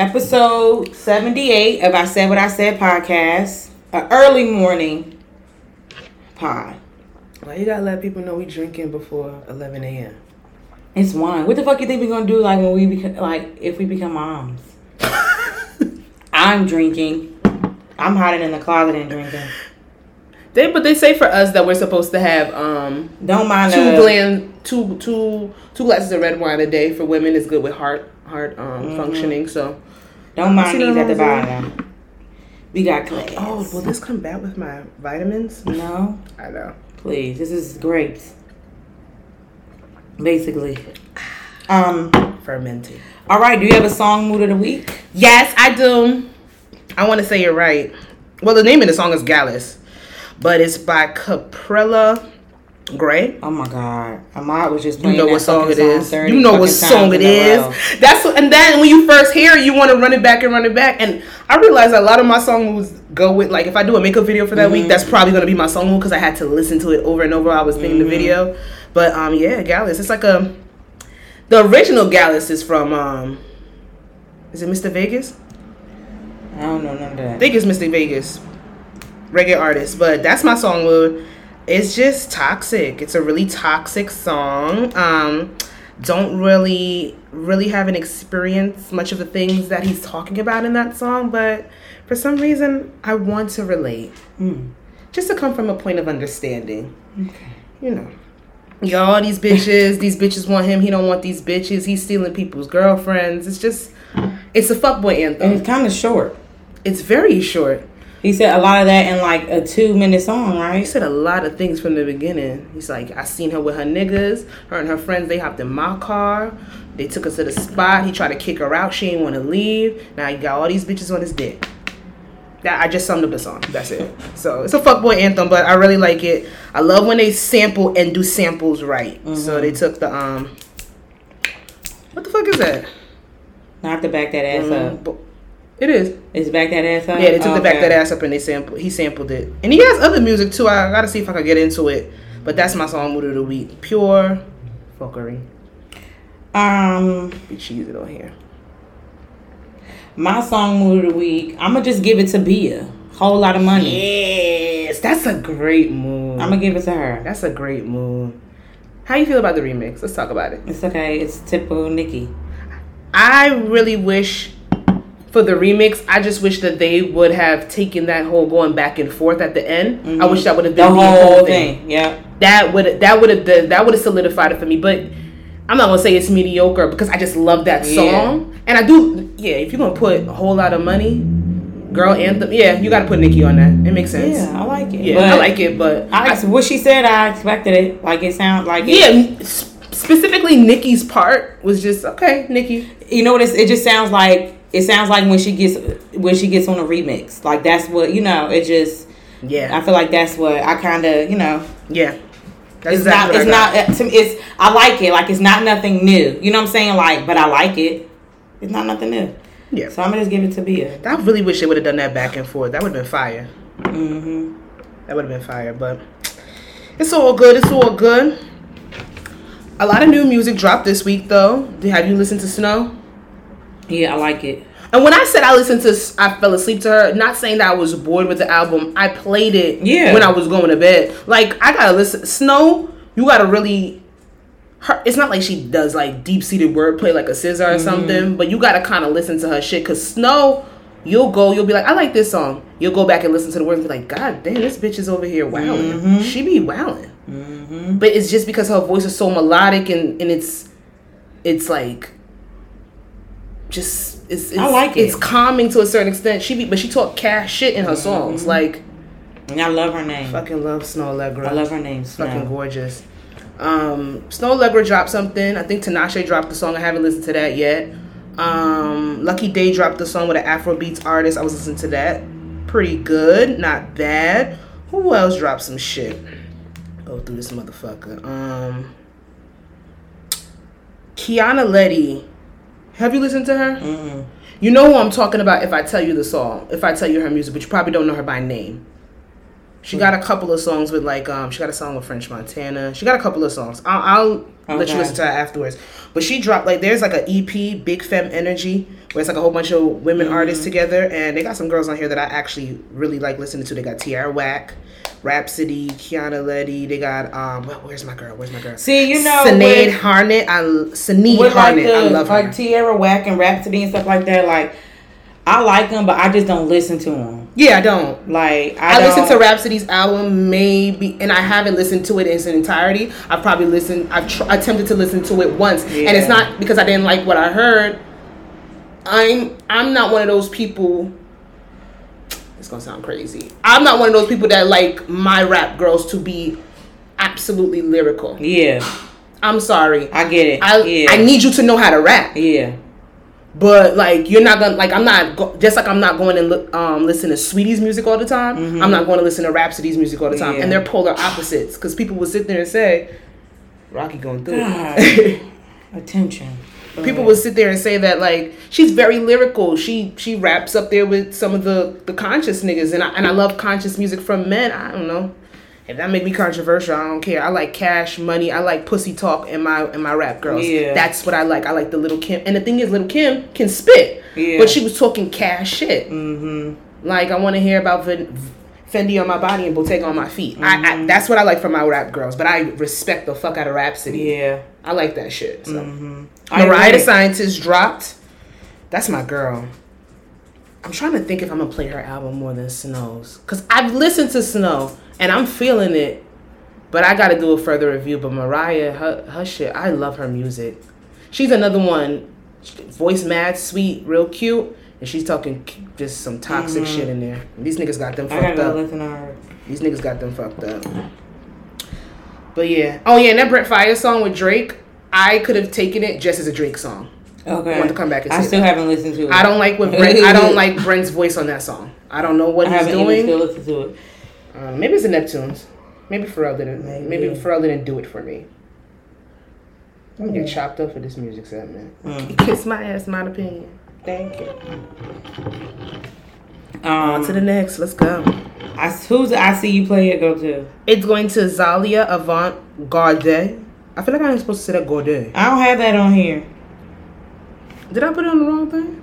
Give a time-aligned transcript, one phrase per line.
[0.00, 3.68] episode 78 of I Said What I Said podcast.
[3.92, 5.22] An early morning
[6.36, 6.76] pod.
[7.42, 10.16] Why you gotta let people know we drinking before 11 a.m.?
[10.94, 11.46] It's wine.
[11.46, 13.84] What the fuck you think we gonna do like when we become like if we
[13.84, 14.62] become moms?
[16.32, 17.38] I'm drinking.
[17.98, 19.42] I'm hiding in the closet and drinking.
[20.54, 23.84] They but they say for us that we're supposed to have um Don't mind two
[23.84, 27.62] the glan two two two glasses of red wine a day for women is good
[27.62, 28.96] with heart heart um Mm-hmm.
[28.96, 29.46] functioning.
[29.46, 29.78] So
[30.36, 31.94] don't mind these at the bottom.
[32.72, 33.34] We got class.
[33.36, 35.66] oh, will this come back with my vitamins?
[35.66, 36.74] no, I know.
[36.98, 37.38] please.
[37.38, 38.34] This is grapes.
[40.18, 40.78] Basically.
[41.68, 42.10] Um.
[42.42, 43.00] Fermented.
[43.28, 43.58] All right.
[43.58, 45.02] Do you have a song mood of the week?
[45.14, 46.28] Yes, I do.
[46.96, 47.92] I want to say it right.
[48.42, 49.78] Well, the name of the song is Gyalis,
[50.40, 52.30] but it's by Capella
[52.96, 53.38] Grey.
[53.42, 54.20] Oh my God.
[54.34, 56.10] Ahmad was just You know what song it is.
[56.10, 57.26] 30 You know what song it is.
[57.26, 57.94] it in a is.
[57.94, 57.98] row.
[58.00, 60.52] That's and then when you first hear it, you want to run it back and
[60.52, 61.00] run it back.
[61.00, 63.96] And I realize a lot of my song moves go with like if I do
[63.96, 64.72] a makeup video for that Mm-hmm.
[64.72, 67.22] week, that's probably gonna be my song because I had to listen to it over
[67.22, 67.48] and over.
[67.48, 68.04] while I was thinking Mm-hmm.
[68.10, 68.56] the video,
[68.92, 69.98] but um yeah, Gyalis.
[70.00, 70.54] It's like a
[71.48, 73.38] the original Gyalis is from um
[74.52, 74.90] is it Mr.
[74.90, 75.36] Vegas?
[76.56, 77.38] I don't know none of I that.
[77.40, 77.90] think it's Mr.
[77.90, 78.38] Vegas,
[79.32, 79.98] reggae artist.
[79.98, 81.26] But that's my song mood.
[81.66, 83.00] It's just toxic.
[83.02, 84.94] It's a really toxic song.
[84.96, 85.56] Um,
[86.00, 90.96] don't really, really haven't experienced much of the things that he's talking about in that
[90.96, 91.68] song, but
[92.06, 94.12] for some reason, I want to relate.
[94.40, 94.72] Mm.
[95.12, 96.94] Just to come from a point of understanding.
[97.80, 98.08] You know.
[98.82, 100.80] Y'all, these bitches, these bitches want him.
[100.80, 101.84] He don't want these bitches.
[101.84, 103.46] He's stealing people's girlfriends.
[103.46, 103.90] It's just,
[104.54, 105.52] it's a fuckboy And anthem.
[105.52, 106.34] it's kind of short.
[106.84, 107.86] It's very short.
[108.22, 110.78] He said a lot of that in like a two minute song, right?
[110.78, 112.70] He said a lot of things from the beginning.
[112.74, 114.46] He's like, I seen her with her niggas.
[114.68, 116.52] Her and her friends, they hopped in my car.
[116.96, 118.04] They took her to the spot.
[118.04, 118.92] He tried to kick her out.
[118.92, 120.06] She didn't want to leave.
[120.18, 121.66] Now he got all these bitches on his dick.
[122.62, 123.62] That I just summed up the song.
[123.70, 124.14] That's it.
[124.34, 126.46] So it's a fuckboy anthem, but I really like it.
[126.74, 129.18] I love when they sample and do samples right.
[129.34, 130.54] So they took the um.
[132.12, 132.84] What the fuck is that?
[133.82, 135.18] Not to back that ass Mm, up.
[135.80, 136.16] It is.
[136.34, 137.18] It's back that ass up.
[137.20, 137.88] Yeah, they took the back Okay.
[137.88, 138.78] that ass up and they sampled.
[138.80, 140.68] He sampled it, and he has other music too.
[140.68, 142.12] I gotta see if I can get into it,
[142.44, 143.80] but that's my song mood of the week.
[143.80, 144.38] Pure
[144.98, 145.40] fuckery.
[146.54, 148.32] Um, Be cheesy on here.
[150.16, 151.56] my song mood of the week.
[151.58, 152.86] I'm gonna just give it to Bia.
[153.14, 154.84] Whole lot of money.
[154.84, 156.40] Yes, that's a great move.
[156.40, 157.20] I'm gonna give it to her.
[157.24, 158.34] That's a great move.
[159.04, 160.02] How you feel about the remix?
[160.02, 160.60] Let's talk about it.
[160.66, 161.18] It's okay.
[161.20, 162.28] It's typical Nicki.
[163.14, 164.52] I really wish
[165.30, 166.04] for the remix.
[166.08, 169.54] I just wish that they would have taken that whole going back and forth at
[169.54, 170.00] the end.
[170.00, 170.32] I mm-hmm.
[170.32, 171.90] wish that would have been The been whole thing.
[171.90, 172.22] Yeah.
[172.40, 174.76] that would that would have that would have solidified it for me.
[174.76, 175.06] But
[175.68, 179.32] I'm not gonna say it's mediocre because I just love that song, and I do.
[179.36, 181.20] Yeah, if you're gonna put a whole lot of money,
[181.92, 183.68] girl anthem, yeah, you gotta put Nicki on that.
[183.88, 184.36] It makes sense.
[184.36, 185.00] Yeah, I like it.
[185.00, 188.02] Yeah, I like it, but I, what she said, I expected it.
[188.02, 188.98] Like it sounds like it.
[188.98, 189.44] yeah,
[189.92, 192.46] specifically Nicki's part was just okay.
[192.48, 193.42] Nicki, You know what?
[193.42, 195.76] It's, it just sounds like it sounds like when she gets
[196.14, 197.44] when she gets on a remix.
[197.44, 198.48] Like that's what you know.
[198.50, 199.08] It just
[199.42, 201.66] yeah, I feel like that's what I kind of you know.
[201.88, 202.16] yeah.
[202.82, 203.74] That's It's exactly not.
[203.74, 204.06] It's not.
[204.12, 204.42] It's.
[204.58, 205.12] I like it.
[205.12, 206.38] Like it's not nothing new.
[206.40, 206.96] You know what I'm saying?
[206.96, 208.08] Like, but I like it.
[208.62, 209.34] It's not nothing new.
[209.72, 210.98] Yeah, So I'm gonna just give it to Bia.
[211.06, 212.72] I really wish they would have done that back and forth.
[212.72, 213.44] That would have been fire.
[213.84, 214.54] hmm
[215.06, 216.00] That would have been fire, but
[216.98, 217.56] it's all good.
[217.56, 218.38] It's all good.
[219.78, 221.66] A lot of new music dropped this week, though.
[221.80, 222.96] Did- Have you listened to Snoh?
[223.90, 224.66] Yeah, I like it.
[224.92, 227.14] And when I said I listened to, I fell asleep to her.
[227.14, 228.92] Not saying that I was bored with the album.
[228.96, 230.12] I played it Yeah.
[230.12, 231.14] when I was going to bed.
[231.26, 232.22] Like I gotta listen.
[232.22, 234.02] Snoh, you gotta really.
[234.80, 237.84] Her, it's not like she does like deep seated wordplay like a scissor or mm-hmm.
[237.84, 239.84] something, but you gotta kind of listen to her shit.
[239.84, 240.64] Cause Snoh,
[241.04, 242.66] you'll go, you'll be like, I like this song.
[242.78, 244.98] You'll go back and listen to the words and be like, God damn, this bitch
[244.98, 245.92] is over here wowing.
[245.92, 246.22] Mm-hmm.
[246.22, 247.10] She be wowing.
[247.28, 247.98] Mm-hmm.
[247.98, 250.68] But it's just because her voice is so melodic and, and it's
[251.44, 252.10] it's like
[253.70, 255.00] just it's, it's I like it.
[255.00, 256.42] it's calming to a certain extent.
[256.42, 258.46] She be but she talk cash shit in her songs.
[258.46, 258.82] Like
[259.48, 260.30] And I love her name.
[260.30, 261.46] fucking love Snoh Aalegra.
[261.46, 262.04] I love her name.
[262.04, 263.02] fucking gorgeous.
[263.58, 265.56] Um Snoh Aalegra dropped something.
[265.56, 266.76] I think Tinashe dropped the song.
[266.76, 267.88] I haven't listened to that yet.
[268.38, 271.38] Um Lucky Daye dropped the song with an Afro beats artist.
[271.38, 272.22] I was listening to that.
[272.66, 274.58] Pretty good, not bad.
[274.90, 276.16] Who else dropped some shit?
[277.04, 278.24] Go through this motherfucker.
[278.24, 278.94] Um
[281.16, 282.24] Kiana Ledé.
[282.94, 283.76] Have you listened to her?
[283.76, 284.26] Mm-mm.
[284.60, 287.08] You know who I'm talking about if I tell you the song, if I tell
[287.10, 288.84] you her music, but you probably don't know her by name.
[289.82, 292.28] She got a couple of songs with like um she got a song with French
[292.28, 292.92] Montana.
[292.92, 293.80] She got a couple of songs.
[293.86, 295.78] I'll, I'll let you listen to that afterwards.
[296.12, 299.40] But she dropped like there's like an EP, Big Femme Energy, where it's like a
[299.40, 300.34] whole bunch of women Mm-hmm.
[300.34, 303.64] artists together, and they got some girls on here that I actually really like listening
[303.66, 303.74] to.
[303.74, 304.74] They got Tierra Whack,
[305.22, 306.88] Rapsody, Kiana Ledé.
[306.88, 308.36] They got um where's my girl?
[308.36, 308.78] Where's my girl?
[308.78, 310.48] See, you know, Sinead Harnett.
[310.48, 311.84] I Sinead with like Harnett.
[311.84, 312.42] the I love her.
[312.42, 314.46] like Tierra Whack and Rapsody and stuff like that.
[314.46, 314.74] Like,
[315.46, 317.48] I like them, but I just don't listen to them.
[317.54, 318.30] yeah, I don't.
[318.30, 322.34] Like, I, I, listened to Rapsody's album maybe, and I haven't listened to it in
[322.34, 323.12] its entirety.
[323.28, 324.12] I've probably listened.
[324.12, 327.26] I've tr- attempted to listen to it once, and it's not because I didn't like
[327.26, 327.98] what I heard.
[329.06, 331.12] I'm I'm not one of those people.
[332.60, 333.50] It's gonna sound crazy.
[333.64, 336.56] I'm not one of those people that like my rap girls to be
[337.18, 338.36] absolutely lyrical.
[338.40, 338.84] Yeah,
[339.42, 340.12] I'm sorry.
[340.12, 340.62] I get it.
[340.62, 342.36] I yeah, I need you to know how to rap.
[342.36, 342.76] Yeah,
[343.54, 346.42] But like you're not gonna like I'm not go- just like I'm not going to
[346.42, 348.82] li- um listen to Saweetie's music all the time.
[348.82, 350.62] I'm not going to listen to Rapsody's music all the time, Yeah.
[350.62, 353.14] and they're polar opposites because people will sit there and say,
[353.90, 354.96] "Rocky going through." God.
[354.98, 355.42] it."
[355.94, 356.56] attention.
[356.96, 359.76] People will sit there and say that like she's very lyrical.
[359.76, 363.26] She she raps up there with some of the the conscious niggas, and I and
[363.26, 364.72] I love conscious music from men.
[364.72, 365.34] I don't know.
[365.90, 367.42] If that make me controversial, I don't care.
[367.42, 368.52] I like cash money.
[368.52, 370.64] I like pussy talk in my in my rap girls.
[370.64, 370.94] Yeah.
[370.94, 371.66] That's what I like.
[371.66, 372.42] I like the little Kim.
[372.46, 374.22] And the thing is, little Kim can spit.
[374.36, 374.58] Yeah.
[374.58, 376.08] But she was talking cash shit.
[376.08, 377.06] Mm-hmm.
[377.06, 378.36] Like I want to hear about Ven-
[378.88, 380.58] Fendi on my body and Bottega on my feet.
[380.58, 380.84] Mm-hmm.
[380.84, 382.36] I, that's what I like from my rap girls.
[382.36, 384.18] But I respect the fuck out of Rapsody.
[384.18, 384.62] Yeah.
[384.84, 385.66] I like that shit.
[385.66, 385.72] So.
[385.74, 386.24] Mm-hmm.
[386.56, 386.98] Mariah the.
[387.00, 388.14] Scientist dropped.
[388.90, 389.66] That's my girl.
[390.82, 393.38] I'm trying to think if I'm gonna play her album more than Snoh's.
[393.46, 396.24] Cause I've listened to Snoh and I'm feeling it.
[396.90, 398.18] But I gotta do a further review.
[398.18, 400.82] But Mariah, her her shit, I love her music.
[401.30, 402.34] She's another one.
[402.88, 404.76] Voice mad, sweet, real cute.
[405.00, 405.64] And she's talking
[405.96, 407.42] just some toxic shit in there.
[407.56, 408.44] These niggas got them Mm-hmm.
[408.44, 408.74] Fucked up.
[408.74, 409.36] listen to her.
[409.68, 410.84] These niggas got them fucked up.
[412.54, 413.00] But yeah.
[413.06, 414.76] Oh yeah, and that Brent Faiyaz song with Drake,
[415.12, 417.10] I could have taken it just as a Drake song.
[417.46, 417.74] Okay.
[417.74, 418.66] I want to come back and I still that.
[418.66, 419.32] haven't listened to it.
[419.32, 420.18] I don't like what Brent.
[420.24, 421.92] I don't like Brent's voice on that song.
[422.10, 423.22] I don't know what I he's haven't even doing.
[423.24, 423.96] still listened to it.
[424.54, 425.64] Uh, maybe it's the Neptunes.
[426.10, 426.84] Maybe Pharrell didn't.
[426.84, 427.40] Maybe, Maybe.
[427.40, 428.46] Pharrell didn't do it for me.
[430.18, 431.94] I'm gonna get chopped up for this music set, man.
[432.04, 432.38] Mm.
[432.44, 433.78] Kiss my ass, my opinion.
[434.04, 436.02] Thank you.
[436.82, 437.78] Um, On to the next.
[437.78, 438.22] Let's go.
[438.76, 440.66] I, who's I see you play it go to?
[440.86, 443.26] It's going to Zaila Avant Garde.
[443.96, 445.32] I feel like I'm supposed to say that Garde.
[445.34, 446.44] I don't have that on here.
[447.92, 449.02] Did I put it on the wrong thing?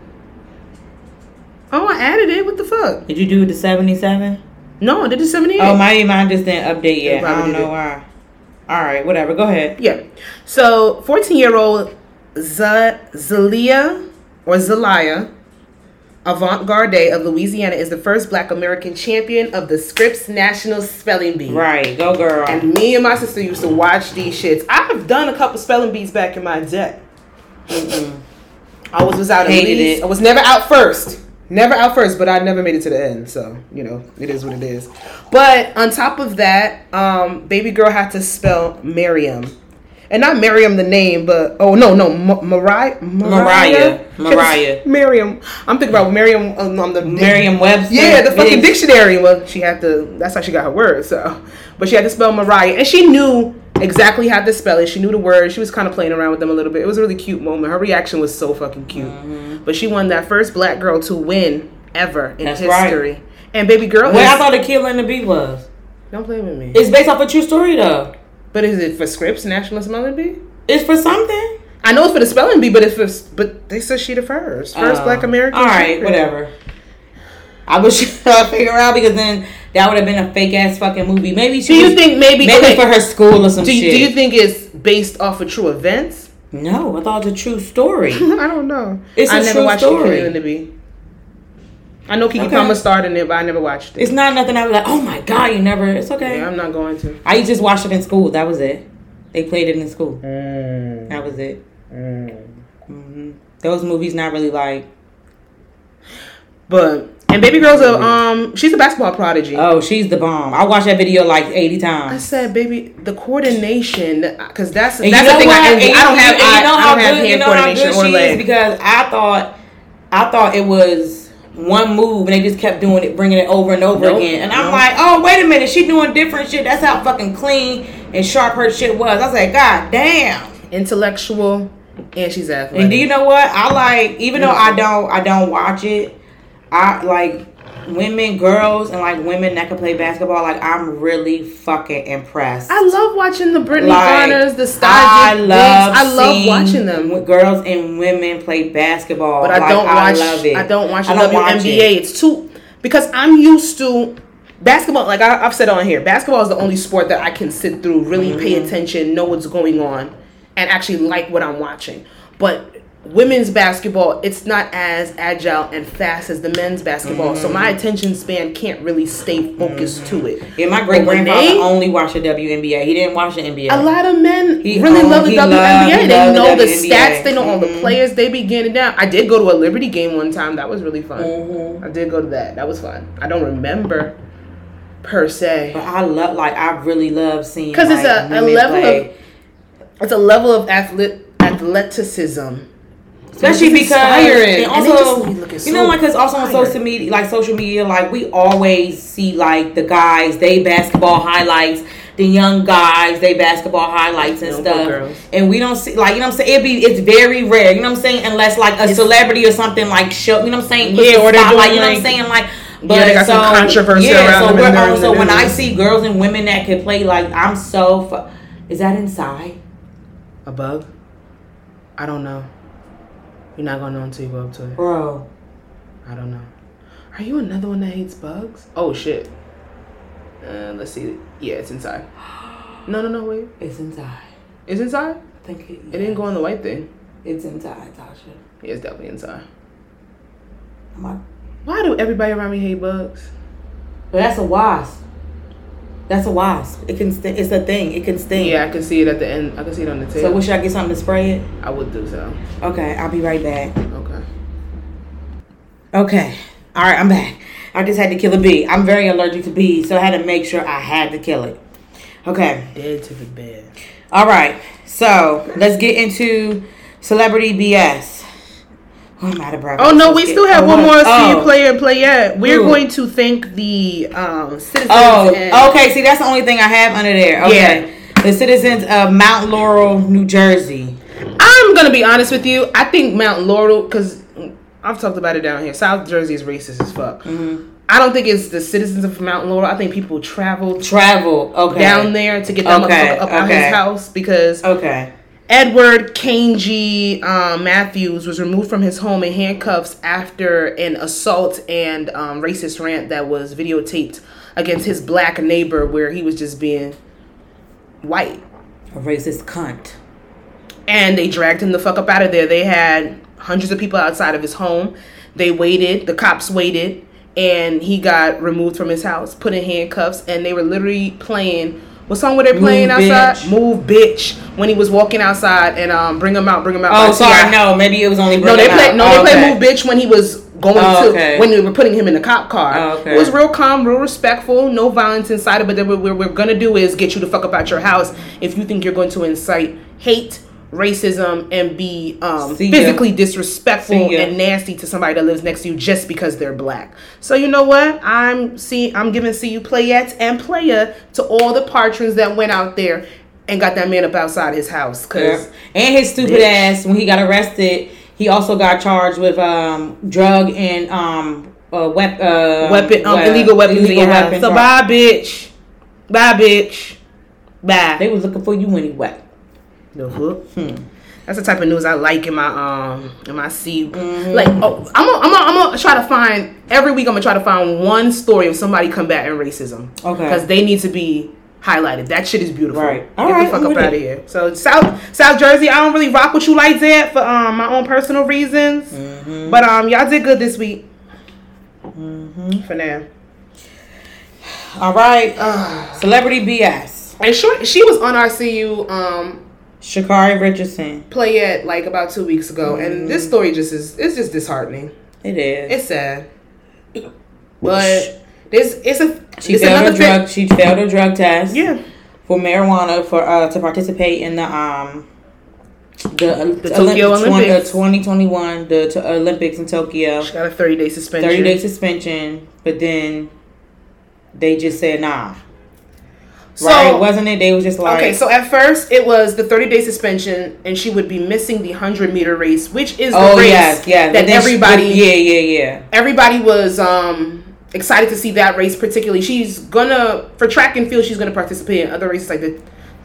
[1.71, 2.45] Oh, I added it.
[2.45, 3.05] What the fuck?
[3.07, 4.41] Did you do the seventy seven?
[4.79, 5.59] No, I did the 78.
[5.59, 7.23] Oh, my mine just didn't update yet.
[7.23, 7.67] I don't know did.
[7.67, 8.03] why.
[8.69, 9.33] All right, whatever.
[9.33, 9.79] Go ahead.
[9.79, 10.03] Yeah.
[10.45, 11.95] So, 14 year old
[12.37, 14.07] Z- Zelia
[14.45, 15.31] or Zelaya
[16.27, 21.37] Avant Garde of Louisiana is the first black American champion of the Scripps National Spelling
[21.37, 21.53] Bee.
[21.53, 22.45] Right, go girl.
[22.49, 24.65] And me and my sister used to watch these shits.
[24.67, 26.99] I've done a couple spelling bees back in my day.
[27.69, 28.19] Mm-mm.
[28.91, 30.03] I was, was out at Hated it.
[30.03, 31.21] I was never out first.
[31.49, 33.29] Never out first, but I never made it to the end.
[33.29, 34.89] So, you know, it is what it is.
[35.31, 39.45] But on top of that, um, baby girl had to spell Miriam.
[40.09, 44.05] And not Miriam the name, but oh no no Ma- Mariah Mariah.
[44.17, 44.81] Mariah.
[44.85, 45.41] Miriam.
[45.67, 47.93] I'm thinking about Miriam um, on the Merriam Webster.
[47.93, 49.17] yeah, the fucking dictionary.
[49.17, 50.15] Well, she had to.
[50.17, 51.03] That's how she got her word.
[51.05, 51.43] So,
[51.77, 54.87] but she had to spell Mariah, and she knew exactly how to spell it.
[54.87, 55.51] She knew the word.
[55.51, 56.81] She was kind of playing around with them a little bit.
[56.83, 57.71] It was a really cute moment.
[57.71, 59.07] Her reaction was so fucking cute.
[59.07, 59.65] Mm-hmm.
[59.65, 62.83] But she won that first black girl to win ever in That's right.
[62.89, 63.21] history.
[63.53, 65.67] And baby girl, Wait, is, I thought the killer and the bee was.
[66.11, 66.71] don't play with me.
[66.75, 68.15] It's based off a true story though.
[68.53, 70.35] But is it for Scripps National Spelling Bee?
[70.67, 71.59] It's for something.
[71.83, 74.21] I know it's for the spelling bee, but it's for but they said she the
[74.21, 75.05] first first Oh.
[75.05, 75.59] black American.
[75.59, 76.49] All right, whatever.
[77.67, 80.77] I was trying to figure out because then that would have been a fake ass
[80.77, 81.33] fucking movie.
[81.33, 83.73] Maybe she Do you was- think maybe maybe okay, for her school or some do,
[83.73, 83.91] you, shit?
[83.91, 86.29] do you think it's based off of true events?
[86.51, 88.13] no, I thought it was a true story.
[88.15, 88.99] I don't know.
[89.15, 90.09] It's I a never true watched story.
[90.09, 90.73] Kiki and the Bee.
[92.09, 92.55] I know Keke Okay.
[92.55, 94.01] Palmer starred in it, but I never watched it.
[94.01, 95.85] it's not nothing I was like, oh my god, you never.
[95.87, 96.39] It's okay.
[96.39, 97.19] yeah, I'm not going to.
[97.25, 98.29] I just watched it in school.
[98.31, 98.87] That was it.
[99.33, 100.19] They played it in school.
[100.23, 101.63] Mm, That was it.
[101.91, 102.45] mm.
[102.85, 104.85] hmm Those movies not really like.
[106.69, 109.55] But and baby girl's a um she's a basketball prodigy.
[109.57, 110.53] Oh, she's the bomb.
[110.53, 112.13] I watched that video like eighty times.
[112.13, 115.49] I said, baby, the coordination, because that's And that's you the thing.
[115.49, 115.93] I.
[115.95, 118.17] I don't have you I, know I don't have good- hand you know coordination or
[118.19, 119.57] is because I thought
[120.11, 121.26] I thought it was
[121.57, 124.43] one move and they just kept doing it, bringing it over and over Nope, again.
[124.43, 124.73] And I'm nope.
[124.73, 126.63] like, oh wait a minute, she doing different shit.
[126.63, 127.83] That's how fucking clean
[128.13, 129.19] and sharp her shit was.
[129.21, 130.53] I was like, god damn.
[130.71, 131.69] Intellectual,
[132.15, 132.81] and she's athletic.
[132.81, 133.49] And do you know what?
[133.49, 136.19] I like even though I don't I don't watch it,
[136.71, 137.56] I like
[137.89, 142.69] women, girls, and like women that can play basketball, like I'm really fucking impressed.
[142.71, 147.09] I love watching the Brittany Like, the Star I love, I love watching them.
[147.09, 150.17] w- Girls and women play basketball, But I Like, don't watch.
[150.19, 150.55] love it.
[150.57, 151.67] I don't watch I don't watch it.
[151.67, 152.49] It's too
[152.81, 154.15] because I'm used to
[154.61, 155.05] basketball.
[155.05, 157.83] Like I, I've said on here, basketball is the only sport that I can sit
[157.83, 158.65] through, really pay Mm-hmm.
[158.65, 160.15] attention, know what's going on,
[160.55, 162.05] and actually like what I'm watching.
[162.39, 162.76] But
[163.11, 167.77] women's basketball, it's not as agile and fast as the men's basketball, so my Mm-hmm.
[167.77, 170.43] attention span can't really stay focused to it.
[170.57, 172.83] Yeah, my great grandfather only watched the WNBA.
[172.85, 173.69] He didn't watch the NBA.
[173.71, 175.49] A lot of men He really owned- love the he WNBA.
[175.51, 176.89] loved- they the know the, WNBA.
[176.91, 177.23] stats.
[177.23, 177.79] They know all the Mhm.
[177.81, 178.13] players.
[178.13, 178.93] They be getting it down.
[178.97, 180.55] I did go to a Liberty game one time.
[180.55, 181.23] That was really fun.
[181.23, 181.83] Mhm.
[181.85, 182.55] I did go to that.
[182.55, 183.07] That was fun.
[183.21, 184.13] I don't remember
[185.03, 185.71] per se.
[185.73, 188.97] But I love, like, I really love seeing 'Cause it's like, a- a level play.
[188.99, 189.07] of-
[190.01, 192.55] It's a level of athlete athleticism.
[193.37, 194.63] Especially because inspiring.
[194.65, 197.11] and And they also just be looking you know like because also on social media
[197.11, 201.81] like social media like we always see like the guys they basketball highlights
[202.17, 205.17] the young guys they basketball highlights and stuff girls.
[205.31, 207.71] and we don't see like you know what I'm saying it'd be it's very rare
[207.73, 210.57] you know what I'm saying unless like a celebrity or something like show you know
[210.57, 212.45] what I'm saying Yeah, or they're spotlight, doing, you know what I'm saying like
[212.81, 215.47] Yeah, they got some controversy around so them we're and they're in also when I
[215.47, 218.33] see girls and women that can play like I'm so fu-
[218.73, 219.59] is that inside
[220.47, 220.85] A bug?
[221.99, 222.43] I don't know.
[223.57, 224.75] You're not gonna know until you go up to it.
[224.75, 225.27] bro
[226.07, 226.45] I don't know.
[227.17, 228.67] Are you another one that hates bugs?
[228.75, 229.29] Oh shit.
[230.45, 231.17] Uh, let's see.
[231.41, 232.05] Yeah, it's inside.
[232.87, 233.25] No, no, no.
[233.25, 234.21] Wait, it's inside
[234.67, 235.15] it's inside.
[235.17, 236.93] I think it, It didn't go on the white thing.
[237.25, 238.31] It's inside, Tasha.
[238.61, 239.43] Yeah, it's definitely inside.
[240.95, 241.17] Am I-
[241.65, 243.29] Why do everybody around me hate bugs?
[244.11, 245.01] But that's a wasp.
[246.07, 246.83] That's a wasp.
[246.87, 247.11] It can.
[247.11, 247.91] St- it's a thing.
[247.91, 248.47] It can sting.
[248.47, 249.59] Yeah, I can see it at the end.
[249.59, 250.13] I can see it on the tail.
[250.13, 250.33] So, tail.
[250.33, 251.41] what should I get something to spray it?
[251.61, 252.33] I would do so.
[252.61, 253.77] Okay, I'll be right back.
[253.77, 254.23] Okay.
[255.93, 256.37] Okay.
[256.75, 257.35] All right, I'm back.
[257.73, 258.65] I just had to kill a bee.
[258.67, 261.43] I'm very allergic to bees, so I had to make sure I had to kill
[261.43, 261.59] it.
[262.25, 262.67] Okay.
[262.73, 263.69] Dead to the bed.
[264.11, 264.61] All right.
[264.85, 266.63] So let's get into
[267.01, 268.23] celebrity BS.
[269.21, 269.79] Oh, I'm out of breath.
[269.81, 271.35] Oh no, we still have Oh, one more Oh.
[271.37, 272.37] CU player and play yet.
[272.39, 272.63] We're Who?
[272.65, 274.91] going to thank the um, citizens.
[274.93, 275.91] Oh, and- okay.
[275.93, 277.43] See, that's the only thing I have under there.
[277.45, 277.93] Okay.
[278.23, 280.95] The citizens of Mount Laurel, New Jersey.
[281.39, 282.69] I'm gonna be honest with you.
[282.75, 284.23] I think Mount Laurel, because
[284.83, 285.73] I've talked about it down here.
[285.73, 287.23] South Jersey is racist as fuck.
[287.23, 287.73] Mm-hmm.
[287.89, 289.69] I don't think it's the citizens of Mount Laurel.
[289.69, 291.53] I think people travel Travel.
[291.55, 291.79] Okay.
[291.79, 293.63] down there to get that Okay, motherfucker up out okay.
[293.65, 295.13] his house because Okay.
[295.49, 302.09] Edward Kanji um, Matthews was removed from his home in handcuffs after an assault and
[302.09, 304.19] um, racist rant that was videotaped
[304.57, 306.95] against his black neighbor, where he was just being
[308.01, 308.43] white.
[308.93, 309.93] A racist cunt.
[310.87, 312.47] and they dragged him the fuck up out of there.
[312.47, 314.95] They had hundreds of people outside of his home.
[315.35, 317.05] They waited, the cops waited,
[317.37, 321.81] and he got removed from his house, put in handcuffs, and they were literally playing.
[322.07, 323.35] What song were they playing Move, outside?
[323.35, 323.51] Bitch.
[323.51, 324.37] Move, bitch!
[324.57, 326.91] When he was walking outside, and um, bring him out, bring him out.
[326.93, 327.51] Oh, sorry.
[327.51, 328.37] No, maybe it was only.
[328.37, 328.95] No, they played.
[328.95, 329.53] No, Oh, they played okay.
[329.53, 331.37] "Move, Bitch" when he was going Oh, to okay.
[331.39, 332.73] when they were putting him in the cop car.
[332.77, 333.13] Oh, okay.
[333.13, 335.43] It was real calm, real respectful, no violence it.
[335.67, 338.15] But what we're, we're gonna do is get you to fuck up out your house
[338.41, 340.39] if you think you're going to incite hate,
[340.71, 345.75] racism, and be um, physically disrespectful and nasty to somebody that lives next to you
[345.75, 346.93] just because they're black.
[347.21, 347.99] So you know what?
[348.03, 352.75] I'm see I'm giving CU playettes and playa to all the patrons that went out
[352.75, 353.07] there
[353.47, 355.45] and got that man up outside his house because.
[355.47, 355.53] Yeah.
[355.75, 356.41] And his stupid Bitch.
[356.43, 361.89] ass when he got arrested, he also got charged with um drug and um uh,
[361.89, 364.23] wep- uh weapon, um, illegal weapons in illegal house.
[364.25, 364.81] weapons, So right.
[364.81, 365.51] bye, bitch.
[366.09, 366.97] Bye, bitch.
[367.63, 367.95] Bye.
[367.99, 369.21] They was looking for you anyway.
[369.97, 370.49] The hook.
[370.51, 370.75] Hmm.
[371.25, 373.89] That's the type of news I like in my um in my C.
[373.89, 374.31] Mm-hmm.
[374.31, 377.05] Like, oh, I'm gonna I'm gonna I'm gonna try to find every week.
[377.05, 379.89] I'm gonna try to find one story of somebody combating racism.
[380.05, 380.23] Okay.
[380.23, 381.29] Because they need to be
[381.61, 382.07] highlighted.
[382.07, 382.81] That shit is beautiful.
[382.81, 383.01] Right.
[383.01, 384.23] Get All the right, fuck I'm up out of here.
[384.27, 387.75] So South South Jersey, I don't really rock with you like that for um my
[387.75, 388.93] own personal reasons.
[388.93, 389.51] Mm-hmm.
[389.51, 390.85] But um y'all did good this week.
[391.83, 392.61] Mm-hmm.
[392.61, 393.03] For now.
[394.77, 395.35] All right.
[395.37, 397.17] Uh, Celebrity BS.
[397.19, 399.46] And sure, she was on RCU um
[399.81, 401.03] Sha'Carri Richardson.
[401.09, 404.91] play it like about two weeks ago, and this story just is it's just disheartening.
[405.23, 405.71] It is.
[405.71, 406.29] It's sad,
[407.61, 410.29] but this it's a she it's failed another a thing- drug.
[410.29, 411.55] She failed a drug test.
[411.55, 411.81] Yeah,
[412.25, 415.07] For marijuana for uh to participate in the um
[416.17, 417.71] the, uh, The Tokyo Olymp- Olympics.
[417.71, 420.21] twenty twenty one the to- Olympics in Tokyo.
[420.23, 421.29] she got a thirty day suspension.
[421.29, 423.29] Thirty day suspension, but then
[424.33, 425.35] they just said nah.
[426.57, 426.99] So right?
[426.99, 427.37] Wasn't it?
[427.37, 430.75] They was just like okay, so at first it was the thirty day suspension, and
[430.75, 434.11] she would be missing the hundred meter race, which is the oh race yes, yeah.
[434.11, 435.83] that then she- everybody yeah, yeah, yeah.
[435.93, 437.43] everybody was um
[437.75, 439.21] excited to see that race particularly.
[439.21, 441.05] She's gonna for track and field.
[441.05, 442.59] She's gonna participate in other races like the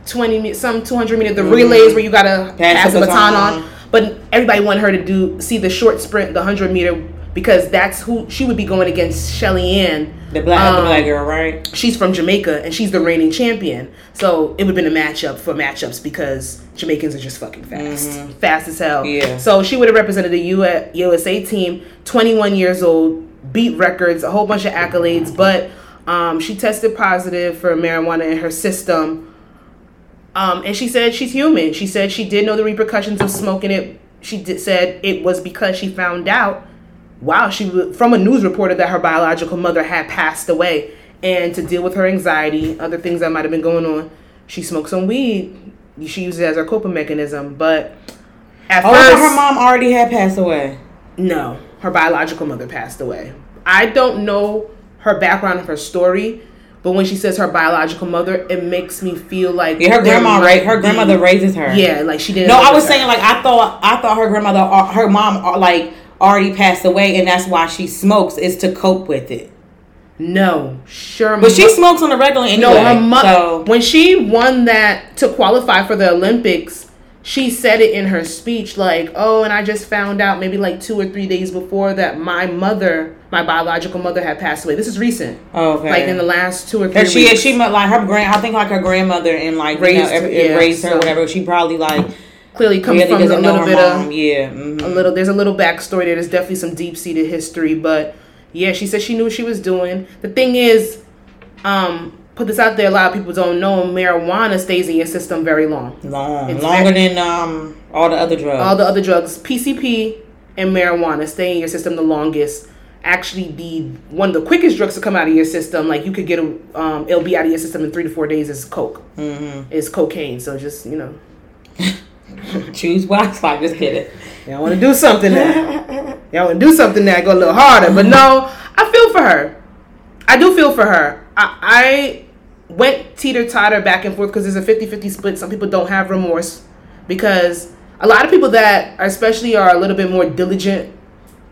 [0.07, 3.69] twenty some two hundred meter, the relays where you gotta pass, the baton, on.
[3.91, 8.01] But everybody wanted her to do see the short sprint, the hundred meter, because that's
[8.03, 10.13] who she would be going against Shelly Ann.
[10.33, 11.69] The black, the Um, black girl, right?
[11.75, 13.91] She's from Jamaica and she's the reigning champion.
[14.15, 18.11] So it would have been a matchup for matchups because Jamaicans are just fucking fast.
[18.41, 19.05] Fast as hell.
[19.05, 19.39] Yeah.
[19.39, 24.31] So she would have represented the U- USA team, 21 years old, beat records, a
[24.31, 25.71] whole bunch of accolades, but
[26.07, 29.35] um, she tested positive for marijuana in her system.
[30.35, 31.73] Um, and she said she's human.
[31.75, 34.01] She said she did know the repercussions of smoking it.
[34.23, 36.67] She did, said it was because she found out
[37.23, 40.91] wow, she from a news reporter that her biological mother had passed away,
[41.23, 44.11] and to deal with her anxiety, other things that might have been going on,
[44.47, 45.57] she smoked some weed.
[46.07, 47.93] She used it as her coping mechanism, but
[48.69, 50.79] at Oh, first, her mom already had passed away.
[51.17, 53.33] no, her biological mother passed away.
[53.65, 56.41] I don't know her background of her story,
[56.83, 60.41] but when she says her biological mother, it makes me feel like Yeah, her grandma,
[60.41, 60.65] right?
[60.65, 61.73] Her grandmother raises her.
[61.75, 62.49] Yeah, like she didn't.
[62.49, 62.89] No, I was her.
[62.93, 66.85] saying like I thought I thought her grandmother, uh, her mom, uh, like already passed
[66.85, 69.51] away, and that's why she smokes is to cope with it.
[70.19, 72.61] no, sure, But she smokes on a regular anyway.
[72.75, 73.29] No, her mother.
[73.29, 76.91] So When she won that to qualify for the Olympics,
[77.25, 80.81] she said it in her speech, like, "Oh, and I just found out maybe like
[80.81, 84.75] two or three days before that my mother, my biological mother, had passed away.
[84.75, 87.41] This is recent, okay, like in the last two or three Cause she weeks.
[87.41, 88.35] she like her grand.
[88.35, 90.91] I think like her grandmother and like Raised you know, her, every, yeah, raised her
[90.91, 91.27] so- whatever.
[91.29, 92.07] She probably like
[92.55, 94.07] clearly comes really from a little bit mom.
[94.07, 94.83] of yeah, mhm.
[94.83, 95.13] a little.
[95.15, 96.15] There's a little backstory there.
[96.15, 98.15] There's definitely some deep seated history, but
[98.53, 100.07] yeah, she said she knew what she was doing.
[100.21, 101.03] The thing is,
[101.65, 102.89] um, put this out there.
[102.89, 105.99] A lot of people don't know marijuana stays in your system very long.
[106.03, 108.61] long, It's longer than um all the other drugs.
[108.61, 110.19] all the other drugs, PCP
[110.57, 112.69] and marijuana, stay in your system the longest.
[113.05, 115.89] Actually, be one of the quickest drugs to come out of your system.
[115.89, 118.09] Like you could get a, um, it'll be out of your system in three to
[118.09, 118.49] four days.
[118.49, 119.73] Is coke, mm-hmm.
[119.73, 120.39] is cocaine.
[120.39, 121.13] So just you know,
[122.73, 123.41] Choose wisely.
[123.49, 124.11] Like just kidding.
[124.47, 126.19] y'all want to do something now.
[126.33, 127.21] y'all want to do something now.
[127.21, 127.93] Go a little harder.
[127.95, 129.63] But no, I feel for her.
[130.29, 131.27] I do feel for her.
[131.37, 132.25] I, I
[132.73, 135.39] went teeter totter back and forth because there's a 50-50 split.
[135.39, 136.65] Some people don't have remorse
[137.07, 140.97] because a lot of people that are especially are a little bit more diligent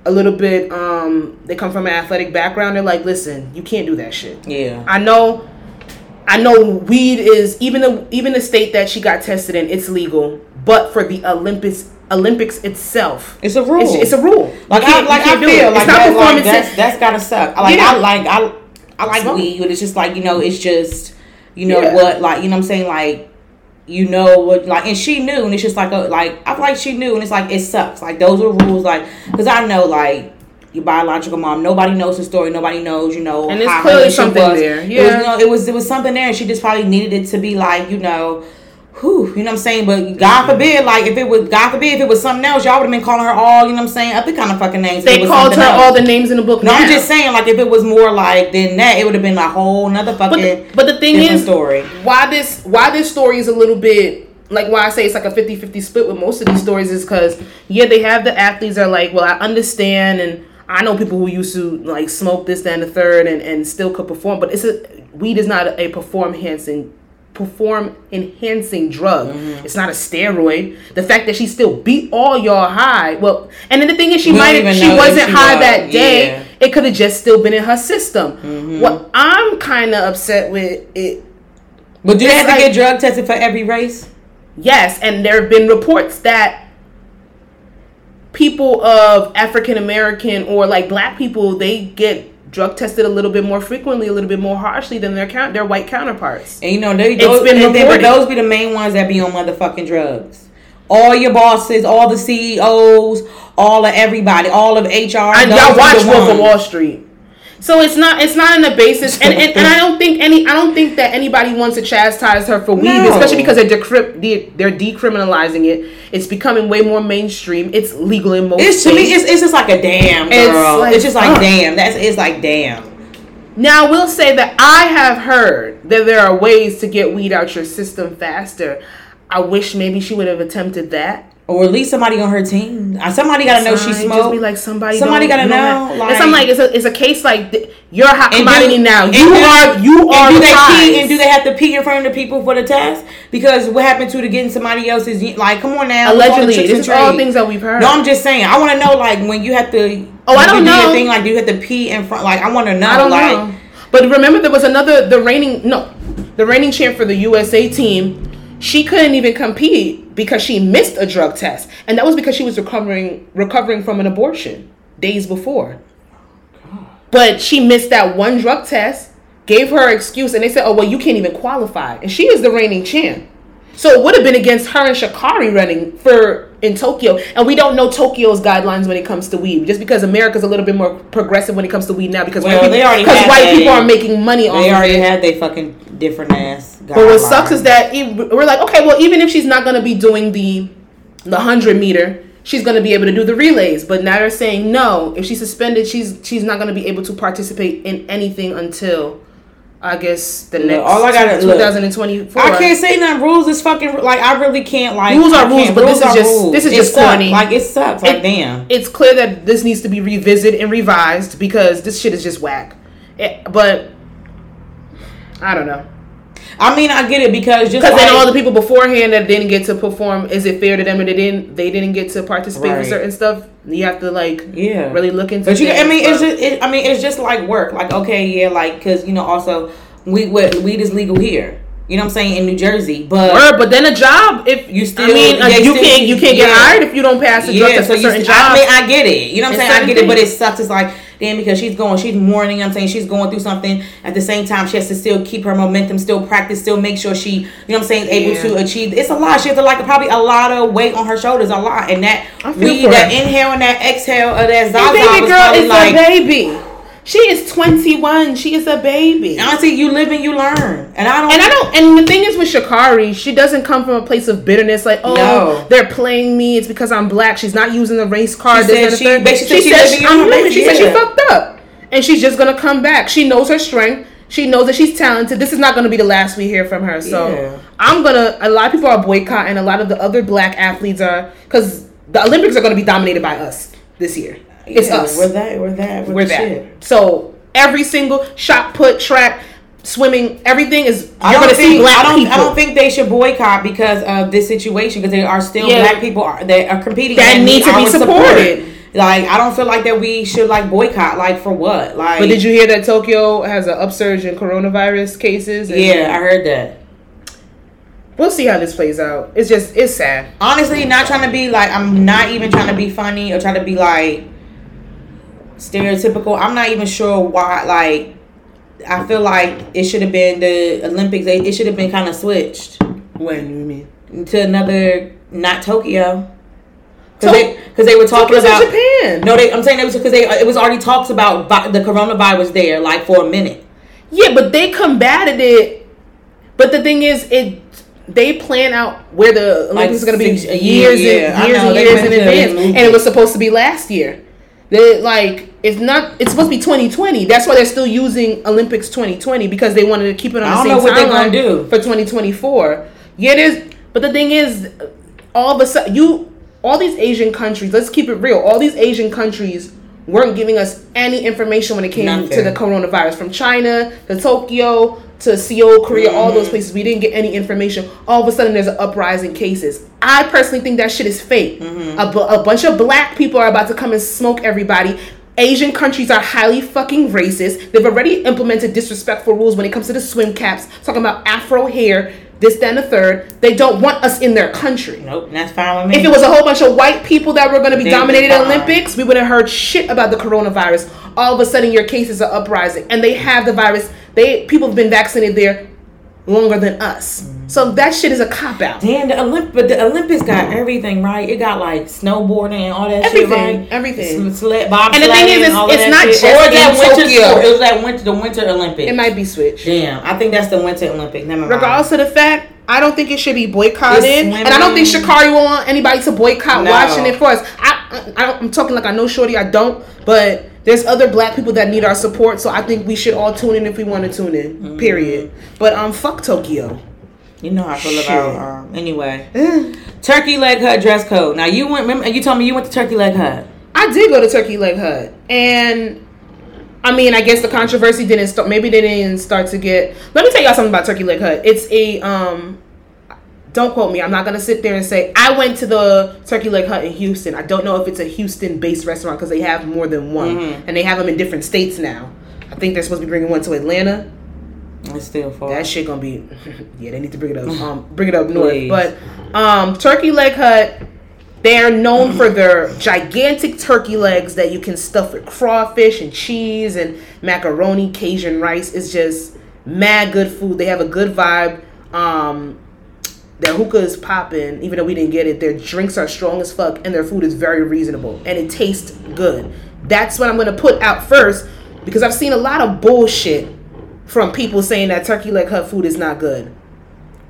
[0.06, 3.86] a little bit um they come from an athletic background they're like listen you can't
[3.86, 4.82] do that shit Yeah.
[4.88, 5.46] i know
[6.26, 9.90] i know weed is even the even the state that she got tested in it's
[9.90, 13.82] legal but for the olympics olympics itself It's a rule.
[13.82, 15.72] it's, it's a rule Like I like you I feel it.
[15.72, 17.56] like, it's not that, like that's, that's gotta suck.
[17.56, 17.92] Like Yeah.
[17.92, 18.52] I like I
[18.98, 19.36] I like Smoke.
[19.36, 21.14] weed, but it's just like you know it's just
[21.54, 21.94] you know Yeah.
[21.94, 23.28] what like you know what I'm saying like
[23.86, 26.62] you know what like and she knew and it's just like a, like I feel
[26.62, 29.64] like she knew and it's like it sucks like those are rules like because I
[29.66, 30.32] know like
[30.72, 34.10] your biological mom nobody knows the story nobody knows you know And there's how clearly
[34.10, 34.80] something there.
[34.80, 35.18] it was, Yeah.
[35.18, 37.38] you know, it was it was something there and she just probably needed it to
[37.38, 38.44] be like you know
[38.98, 39.86] whew, you know what I'm saying?
[39.86, 40.50] But God mm-hmm.
[40.50, 42.90] forbid, like if it was God forbid if it was something else, y'all would have
[42.90, 45.04] been calling her all, you know what I'm saying, other kind of fucking names.
[45.04, 45.82] they called her else.
[45.82, 48.10] all the names in the book No, I'm just saying, like if it was more
[48.10, 50.98] like than that, it would have been a whole nother but fucking the, but the
[50.98, 51.82] thing is story.
[52.02, 55.24] why this why this story is a little bit like why I say it's like
[55.24, 58.76] a 50-50 split with most of these stories is because yeah they have the athletes
[58.76, 62.46] that are like well I understand and I know people who used to like smoke
[62.46, 65.46] this that, and the third and, and still could perform but it's a weed is
[65.46, 66.92] not a, perform enhancing
[67.44, 69.64] perform enhancing drug Mm-hmm.
[69.64, 73.80] it's not a steroid the fact that she still beat all y'all high well and
[73.80, 76.26] then the thing is she We might have she wasn't she high was, that day
[76.26, 76.44] yeah.
[76.66, 78.80] it could have just still been in her system Mm-hmm.
[78.80, 81.24] what I'm kind of upset with it
[82.04, 84.08] But do they have to like- get drug tested for every race?
[84.56, 86.66] Yes, and there have been reports that
[88.32, 93.44] people of African American or like black people they get drug tested a little bit
[93.44, 96.60] more frequently, a little bit more harshly than their count their white counterparts.
[96.62, 99.32] And you know, they those, been they- those be the main ones that be on
[99.32, 100.48] motherfucking drugs.
[100.88, 103.22] All your bosses, all the CEOs,
[103.56, 104.88] all of everybody, all of HR.
[105.36, 106.38] And y'all watch Wolf of.
[106.38, 107.06] Wall Street.
[107.60, 110.46] So it's not it's not in the basis and, and, and I don't think any
[110.46, 113.10] I don't think that anybody wants to chastise her for weed, No.
[113.10, 115.92] especially because they're decri- de- they're decriminalizing it.
[116.10, 117.70] It's becoming way more mainstream.
[117.74, 120.84] It's legal in most It's to me, it's, it's just like a damn girl.
[120.84, 121.40] It's It's, just like ugh.
[121.40, 121.76] damn.
[121.76, 122.88] That's it's like damn.
[123.56, 127.30] Now, I will say that I have heard that there are ways to get weed
[127.32, 128.80] out your system faster.
[129.28, 131.30] I wish maybe she would have attempted that.
[131.50, 132.98] Or at least somebody on her team.
[133.10, 134.36] Somebody gotta know she smoked.
[134.40, 134.98] Like somebody.
[134.98, 137.70] Somebody gotta know, have- like- and I'm like, it's a it's a case like th-
[137.90, 139.06] you're a hot commodity do- now.
[139.06, 140.80] You are you and are do the they prize.
[140.88, 143.04] pee and do they have to pee in front of the people for the test?
[143.30, 145.60] Because what happened to the getting somebody else's like?
[145.60, 147.80] Come on now, what's all the Allegedly, this is all things that we've heard.
[147.80, 148.44] No, I'm just saying.
[148.44, 150.06] I want to know like when you have to.
[150.28, 150.92] Oh, I don't do know.
[150.92, 152.22] Thing like do you have to pee in front?
[152.24, 152.86] Like I want to know.
[152.88, 153.54] I don't like, know.
[153.90, 155.92] But remember, there was another the reigning no,
[156.36, 158.26] the reigning champ for the USA team.
[158.60, 162.44] She couldn't even compete because she missed a drug test, and that was because she
[162.44, 165.80] was recovering recovering from an abortion days before.
[167.10, 169.12] But she missed that one drug test,
[169.46, 172.42] gave her excuse, and they said, "Oh well, you can't even qualify." And she is
[172.42, 173.30] the reigning champ,
[173.72, 177.16] so it would have been against her and Sha'Carri running for in Tokyo.
[177.36, 180.46] And we don't know Tokyo's guidelines when it comes to weed, just because America's a
[180.46, 183.02] little bit more progressive when it comes to weed now, because Well, white people, they
[183.04, 185.00] because white people are making money off They of already it.
[185.02, 186.76] had they fucking different ass.
[186.86, 189.76] But what sucks is that e- we're like, okay, well, even if she's not going
[189.76, 190.68] to be doing the
[191.24, 193.84] the hundred meter, she's going to be able to do the relays.
[193.84, 195.14] But now they're saying no.
[195.16, 199.20] If she's suspended, she's she's not going to be able to participate in anything until
[199.82, 202.42] I guess the next all I look, 2024.
[202.42, 203.22] I can't say nothing.
[203.22, 205.16] Rules is fucking like I really can't like.
[205.16, 206.52] Rules are rules, but this is just- rules.
[206.52, 207.06] this is It just sucks.
[207.06, 207.30] corny.
[207.30, 208.02] Like it sucks.
[208.02, 208.66] Like It- damn.
[208.68, 212.42] It's clear that this needs to be revisited and revised because this shit is just
[212.42, 212.76] whack.
[213.16, 213.90] It- but
[215.40, 215.82] I don't know.
[216.58, 219.26] I mean, I get it because just Because like, then all the people beforehand that
[219.28, 222.10] didn't get to perform, is it fair to them that they didn't they didn't get
[222.12, 222.82] to participate Right.
[222.84, 223.46] for certain stuff?
[223.66, 225.46] You have to like yeah really look into.
[225.50, 227.72] But you, I mean, it's just, it, I mean, it's just like work.
[227.72, 229.70] Like, okay, yeah, like, cause you know, also,
[230.04, 231.60] weed, weed weed is legal here.
[231.88, 234.70] You know what I'm saying in New Jersey, but Word, but then a job if
[234.70, 236.54] You still I mean uh, you still- can't you can't get yeah.
[236.54, 238.54] hired if you don't pass a drug yeah, test so for you, certain st- I
[238.54, 239.32] mean, I get it.
[239.32, 239.82] You know what I'm saying?
[239.82, 240.60] I get it, but it sucks.
[240.60, 242.62] It's like, damn, because she's going, she's mourning.
[242.62, 243.82] I'm saying she's going through something.
[244.02, 246.98] At the same time, she has to still keep her momentum, still practice, still make
[246.98, 248.42] sure she, you know what I'm saying, able Yeah.
[248.42, 248.92] to achieve.
[248.94, 249.40] It's a lot.
[249.40, 252.02] She has to like probably a lot of weight on her shoulders, a lot, and
[252.02, 253.22] that weed, that her.
[253.22, 255.94] inhale and that exhale of that Zaza baby girl is like.
[255.94, 256.69] a baby.
[257.10, 258.36] She is 21.
[258.36, 259.40] She is a baby.
[259.40, 261.32] Honestly, you live and you learn, and I don't.
[261.32, 261.74] And I don't.
[261.74, 264.86] And the thing is with Sha'Carri, she doesn't come from a place of bitterness.
[264.86, 265.66] Like, oh, No.
[265.68, 266.56] they're playing me.
[266.56, 267.36] It's because I'm black.
[267.36, 268.64] She's not using the race card.
[268.66, 270.52] She said she- basically she said she she, I'm living her human.
[270.52, 271.58] She said she fucked up,
[271.90, 273.08] and she's just gonna come back.
[273.08, 274.08] She knows her strength.
[274.28, 275.40] She knows that she's talented.
[275.40, 277.00] This is not gonna be the last we hear from her.
[277.00, 277.58] So Yeah.
[277.80, 278.38] I'm gonna.
[278.40, 279.56] A lot of people are boycotting.
[279.56, 283.20] A lot of the other black athletes are because the Olympics are gonna be dominated
[283.20, 284.36] by us this year.
[284.66, 285.58] It's Yeah, us We're that.
[285.60, 286.06] We're that.
[286.08, 286.36] We're, we're that.
[286.38, 286.84] shit.
[286.84, 289.42] So every single shot put, track,
[289.82, 293.62] swimming, everything is I don't think, I don't, people I don't think they should boycott
[293.62, 295.80] because of this situation because there are still Yeah.
[295.90, 298.26] black people are, that are competing That need to be our support.
[298.26, 298.66] supported.
[298.92, 301.16] Like I don't feel like that we should like boycott.
[301.16, 301.96] Like for what?
[301.96, 305.70] Like But did you hear that Tokyo has an upsurge in coronavirus cases?
[305.70, 306.78] Yeah, I heard that.
[308.18, 309.32] we'll see how this plays out.
[309.34, 310.32] It's just it's sad.
[310.40, 313.54] Honestly, not trying to be like I'm not even trying to be funny or trying
[313.54, 314.24] to be like
[315.60, 316.38] stereotypical.
[316.40, 317.64] I'm not even sure why.
[317.64, 318.16] Like
[318.88, 321.26] I feel like it should have been the Olympics.
[321.26, 322.82] It it should have been kind of switched.
[323.16, 324.24] When you mean?
[324.26, 326.28] to another not Tokyo.
[327.20, 329.20] To- Because they, cause they were talking Tokyo's about Japan.
[329.20, 331.80] No, they, I'm saying it was because they it was already talks about vi- the
[331.80, 333.64] coronavirus there like for a minute.
[334.10, 335.86] Yeah, but they combated it.
[336.56, 337.62] But the thing is, it
[338.08, 341.38] they plan out where the Olympics are going to be six- a year, years, yeah.
[341.38, 343.90] I and, years know, and years in advance, and it was supposed to be last
[343.90, 344.24] year.
[344.70, 346.14] They like it's not.
[346.20, 347.26] It's supposed to be 2020.
[347.26, 350.54] That's why they're still using Olympics 2020 because they wanted to keep it on I
[350.54, 351.64] the same know what they're gonna timeline do.
[351.64, 352.88] for 2024.
[353.16, 353.74] Yeah, there's.
[353.92, 354.72] But the thing is,
[355.34, 357.72] all of a sudden, you all these Asian countries.
[357.72, 358.38] Let's keep it real.
[358.38, 359.72] All these Asian countries
[360.06, 365.02] weren't giving us any information when it came to the coronavirus from China to Tokyo
[365.20, 366.34] to Seoul, Korea, all Mm-hmm.
[366.38, 366.72] those places.
[366.72, 367.88] We didn't get any information.
[368.08, 369.86] All of a sudden, there's an uprising cases.
[370.02, 371.60] I personally think that shit is fake.
[371.60, 371.98] Mm-hmm.
[371.98, 374.98] A, bu- a bunch of black people are about to come and smoke everybody.
[375.38, 377.70] Asian countries are highly fucking racist.
[377.72, 381.66] They've already implemented disrespectful rules when it comes to the swim caps, talking about afro
[381.66, 383.30] hair, this, that, and the third.
[383.40, 385.00] They don't want us in their country.
[385.00, 386.00] Nope, that's fine with me.
[386.00, 387.90] If it was a whole bunch of white people that were going to be They'd
[387.90, 388.44] be dominating the.
[388.44, 390.90] Olympics, we would have heard shit about the coronavirus.
[391.16, 393.92] All of a sudden, your cases are uprising, and they have the virus.
[394.14, 395.69] They people have been vaccinated there
[396.30, 397.22] longer than us.
[397.22, 397.48] Mm-hmm.
[397.48, 398.80] So that shit is a cop out.
[398.80, 401.28] Damn, the Olymp- but the Olympics got everything right.
[401.28, 403.68] It got like snowboarding and all that Everything, shit right.
[403.72, 404.32] everything.
[404.32, 406.20] Sl- bob And the thing is, it's- it's not shit.
[406.20, 407.28] just or that in winter Tokyo.
[407.30, 407.44] sport.
[407.44, 408.90] It was that winter, the Winter Olympics.
[408.90, 409.66] It might be switched.
[409.66, 411.26] Damn, I think that's the Winter Olympics.
[411.26, 411.50] Never mind.
[411.52, 414.86] Regardless of the fact, I don't think it should be boycotted, and I don't think.
[414.86, 416.70] Sha'Carri will want anybody to boycott No.
[416.70, 417.44] watching it for us.
[417.58, 421.52] I, I, I'm talking like I know Shorty, I don't, but there's other black people
[421.54, 424.04] that need our support, so I think we should all tune in if we want
[424.04, 424.56] to tune in.
[424.56, 424.78] Mm-hmm.
[424.78, 425.32] Period.
[425.58, 426.80] But um, fuck Tokyo.
[427.40, 428.04] You know how I feel Shit.
[428.04, 429.26] about um, anyway.
[430.02, 431.36] Turkey Leg Hut dress code.
[431.36, 431.86] Now you went.
[431.86, 433.46] Remember, you told me you went to Turkey Leg Hut.
[433.74, 436.06] I did go to Turkey Leg Hut, and
[436.84, 438.48] I mean, I guess the controversy didn't start.
[438.48, 439.96] Maybe they didn't start to get.
[440.14, 441.40] Let me tell y'all something about Turkey Leg Hut.
[441.44, 442.60] It's a um.
[443.52, 444.00] Don't quote me.
[444.00, 446.92] I'm not gonna sit there and say I went to the Turkey Leg Hut in
[446.92, 447.34] Houston.
[447.34, 450.56] I don't know if it's a Houston-based restaurant because they have more than one, Mhm.
[450.68, 452.10] and they have them in different states now.
[452.52, 454.06] I think they're supposed to be bringing one to Atlanta.
[454.94, 455.50] It's still far.
[455.50, 456.22] That shit gonna be,
[456.80, 456.92] yeah.
[456.92, 458.50] They need to bring it up, um, bring it up north.
[458.50, 458.68] Please.
[458.70, 458.94] But
[459.34, 460.82] um, Turkey Leg Hut,
[461.42, 466.12] they are known for their gigantic turkey legs that you can stuff with crawfish and
[466.12, 468.74] cheese and macaroni, Cajun rice.
[468.74, 469.36] It's just
[469.66, 470.58] mad good food.
[470.58, 471.60] They have a good vibe.
[471.92, 472.56] Um,
[473.40, 475.40] their hookah is popping, even though we didn't get it.
[475.40, 478.92] Their drinks are strong as fuck, and their food is very reasonable, and it tastes
[479.14, 479.52] good.
[479.84, 481.48] That's what I'm gonna put out first
[481.84, 483.48] because I've seen a lot of bullshit
[484.04, 486.54] from people saying that turkey leg hut food is not good.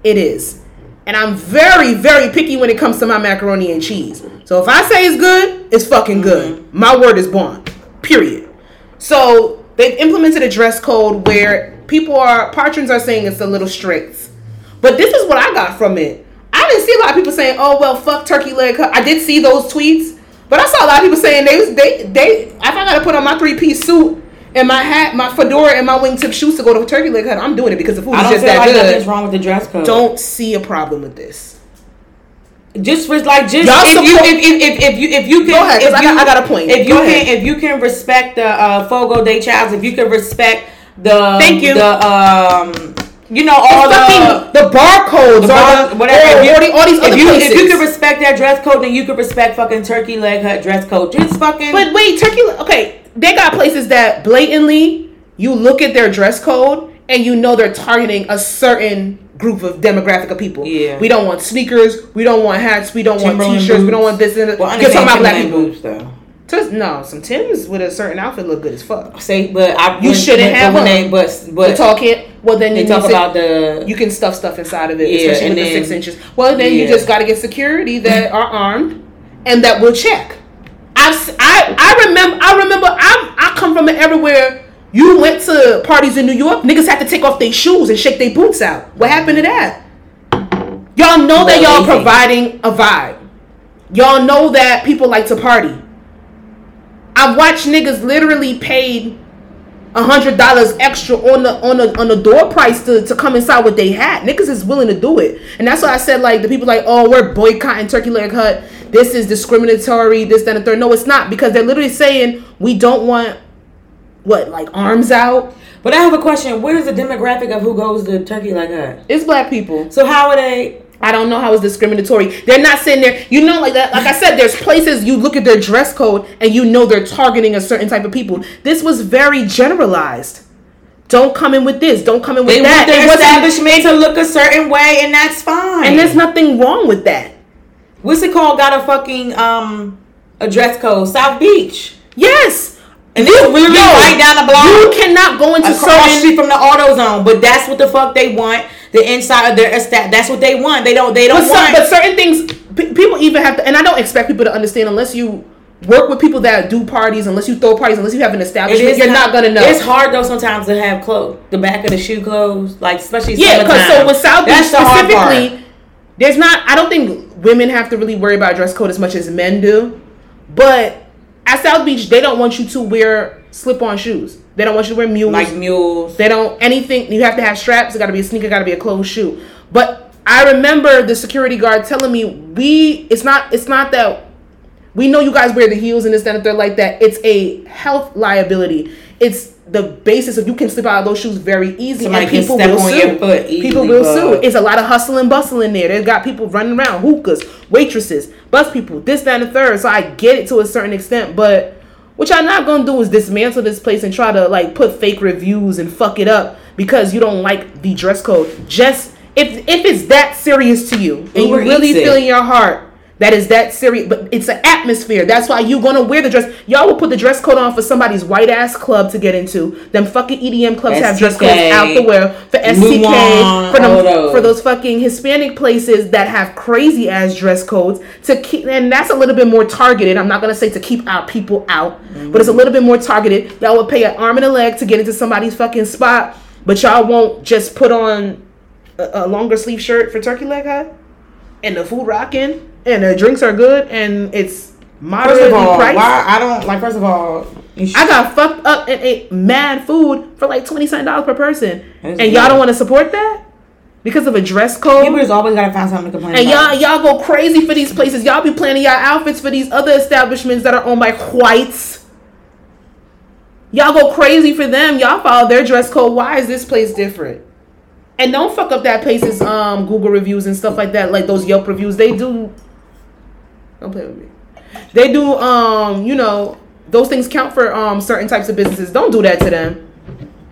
[0.02, 0.62] It is.
[1.06, 4.24] And I'm very, very picky when it comes to my macaroni and cheese.
[4.44, 6.58] So if I say it's good, it's fucking good.
[6.58, 6.78] Mm-hmm.
[6.78, 7.72] My word is bond.
[8.02, 8.48] Period.
[8.98, 13.68] So they've implemented a dress code where people are patrons are saying it's a little
[13.68, 14.29] strict.
[14.80, 16.26] But this is what I got from it.
[16.52, 18.78] I didn't see a lot of people saying, "Oh well, fuck turkey leg.
[18.80, 21.74] I did see those tweets, but I saw a lot of people saying they was
[21.74, 22.44] they they.
[22.48, 24.22] If I gotta put on my three piece suit
[24.54, 27.38] and my hat, my fedora, and my wingtip shoes to go to turkey leg hut,
[27.38, 28.82] I'm doing it because the food is just that like good.
[28.84, 29.86] nothing's wrong with the dress code.
[29.86, 31.60] Don't see a problem with this.
[32.80, 35.48] just for like just Y'all if you if, if, if, if you if you can
[35.50, 36.70] Go ahead, if I got- you- I got a point.
[36.70, 37.38] If you Go can ahead.
[37.38, 41.62] if you can respect the uh, Fogo Day Childs, if you can respect the Thank
[41.62, 41.74] you.
[41.74, 42.89] the um
[43.30, 46.38] you know all It's the the barcodes the or bar- the, whatever.
[46.38, 47.50] or If you- all, the- these if other you, places.
[47.50, 50.62] If you can respect that dress code, then you can respect fucking turkey leg hut
[50.62, 51.12] dress code.
[51.12, 51.72] Just fucking.
[51.72, 52.42] But wait, Turkey.
[52.60, 57.56] Okay, they got places that blatantly you look at their dress code and you know
[57.56, 60.66] they're targeting a certain group of demographic of people.
[60.66, 60.98] Yeah.
[60.98, 61.96] We don't want sneakers.
[62.14, 62.92] We don't want hats.
[62.92, 63.82] We don't want t-shirts.
[63.84, 64.58] We don't want this and that.
[64.58, 65.60] well, You're talking about black people.
[65.66, 66.06] boots, though.
[66.52, 69.20] No, some Tims with a certain outfit look good as fuck.
[69.20, 72.28] Say, but I You shouldn't when- have when they but The but tall kit.
[72.42, 75.48] Well, then you talk about the you can stuff stuff inside of it, Yeah, especially
[75.50, 76.16] with the six inches.
[76.36, 79.02] Well, then you just got to get security that are armed
[79.46, 80.36] and that will check.
[80.96, 84.64] I've, I remember I remember I I come from everywhere.
[84.92, 87.98] you went to parties in New York, niggas had to take off their shoes and
[87.98, 88.88] shake their boots out.
[88.96, 89.82] What happened to that?
[90.96, 93.16] Y'all know that y'all providing a vibe.
[93.92, 95.74] Y'all know that people like to party.
[97.20, 99.18] I've watched niggas literally paid
[99.94, 103.36] a hundred dollars extra on the on the on the door price to, to come
[103.36, 104.22] inside what they had.
[104.26, 106.84] Niggas is willing to do it, and that's why I said like the people like
[106.86, 108.64] oh we're boycotting Turkey Leg Hut.
[108.90, 110.24] This is discriminatory.
[110.24, 110.78] This that and third.
[110.78, 113.38] No, it's not because they're literally saying we don't want
[114.24, 115.54] what like arms out.
[115.82, 116.62] But I have a question.
[116.62, 119.04] What is the demographic of who goes to turkey leg hut?
[119.10, 119.90] It's black people.
[119.90, 120.82] So how are they?
[121.02, 122.26] I don't know how it's discriminatory.
[122.42, 123.24] They're not sitting there.
[123.30, 123.92] You know, like that.
[123.92, 127.06] Like I said, there's places you look at their dress code and you know they're
[127.06, 128.44] targeting a certain type of people.
[128.64, 130.42] This was very generalized.
[131.08, 132.04] Don't come in with this.
[132.04, 132.86] Don't come in with They that.
[132.86, 135.86] want their establishment to look a certain way, and that's fine.
[135.86, 137.32] and there's nothing wrong with that.
[138.02, 138.58] what's it called?
[138.58, 139.98] Got a fucking um
[140.38, 141.08] a dress code.
[141.08, 141.96] South Beach.
[142.14, 142.79] Yes.
[143.16, 144.66] And this is literally right down the block.
[144.66, 146.36] You cannot go into the street certain.
[146.36, 147.24] from the auto zone.
[147.24, 148.66] But that's what the fuck they want.
[148.92, 150.10] The inside of their estate.
[150.10, 150.84] That's what they want.
[150.84, 151.14] They don't.
[151.14, 153.98] They don't But, some, but certain things, pe- people even have to, and I don't
[153.98, 155.44] expect people to understand unless you
[155.86, 158.98] work with people that do parties, unless you throw parties, unless you have an establishment,
[158.98, 159.62] you're not, gonna know.
[159.62, 163.34] It's hard though sometimes to have clothes, the back of the shoe closed, like especially
[163.34, 165.64] Yeah, because so with South Beach specifically,
[166.18, 166.68] there's not.
[166.68, 169.60] I don't think women have to really worry about dress code as much as men
[169.60, 170.00] do.
[170.54, 171.09] But
[171.50, 174.38] at South Beach, they don't want you to wear slip-on shoes.
[174.54, 175.32] They don't want you to wear mules.
[175.32, 176.16] like mules.
[176.16, 177.12] they don't anything.
[177.12, 177.94] You have to have straps.
[177.94, 178.48] It got to be a sneaker.
[178.48, 179.44] Got to be a closed shoe.
[179.72, 183.08] But I remember the security guard telling me we.
[183.10, 183.52] It's not.
[183.52, 184.26] It's not that.
[184.94, 187.00] We know you guys wear the heels and this, that, and the third like that.
[187.00, 188.94] It's a health liability.
[189.20, 192.04] It's the basis of you can slip out of those shoes very easy.
[192.04, 193.18] Somebody and people step will on sue.
[193.18, 194.40] foot easily, people will sue.
[194.42, 195.88] It's a lot of hustle and bustle in there.
[195.88, 199.78] They've got people running around, hookahs, waitresses, bus people, this, that, and the third.
[199.80, 201.80] So I get it to a certain extent, but
[202.16, 205.22] what y'all not gonna do is dismantle this place and try to like put fake
[205.22, 208.68] reviews and fuck it up because you don't like the dress code.
[208.68, 212.04] Just if if it's that serious to you and you Uber really Eats it.
[212.04, 212.89] feel in your heart
[213.20, 215.26] that is that serious, but it's an atmosphere.
[215.26, 216.50] That's why you gonna wear the dress.
[216.66, 219.72] Y'all will put the dress code on for somebody's white ass club to get into.
[219.92, 222.18] Them fucking EDM clubs have dress codes out the way
[222.50, 224.32] for STK Luan, for them those.
[224.32, 229.10] for those fucking Hispanic places that have crazy ass dress codes to keep, and that's
[229.10, 230.16] a little bit more targeted.
[230.16, 232.00] I'm not gonna say to keep our people out,
[232.32, 233.60] but it's a little bit more targeted.
[233.60, 236.82] Y'all would pay an arm and a leg to get into somebody's fucking spot, but
[236.82, 238.42] y'all won't just put on
[238.96, 240.94] a, a longer sleeve shirt for turkey leg hut.
[241.62, 245.76] and the food rocking and the drinks are good and it's First moderately of all,
[245.76, 245.96] priced.
[245.96, 246.80] why I don't like.
[246.80, 251.06] First of all, I got fucked up and ate mad food for like twenty something
[251.06, 253.44] dollars per person, That's and y'all don't want to support that
[254.02, 255.04] because of a dress code.
[255.04, 256.78] people just always gotta find something to complain and about.
[256.78, 258.24] y'all y'all go crazy for these places.
[258.24, 262.04] Y'all be planning y'all outfits for these other establishments that are owned by whites.
[263.72, 264.98] Y'all go crazy for them.
[264.98, 266.12] Y'all follow their dress code.
[266.12, 267.42] Why is this place different?
[268.18, 271.46] And don't fuck up that place's um Google reviews and stuff like that, like those
[271.46, 271.96] Yelp reviews.
[271.96, 272.52] They do.
[273.80, 274.28] Don't play with me.
[274.92, 275.34] They do.
[275.34, 278.92] Um, you know, those things count for um certain types of businesses.
[278.92, 279.86] Don't do that to them.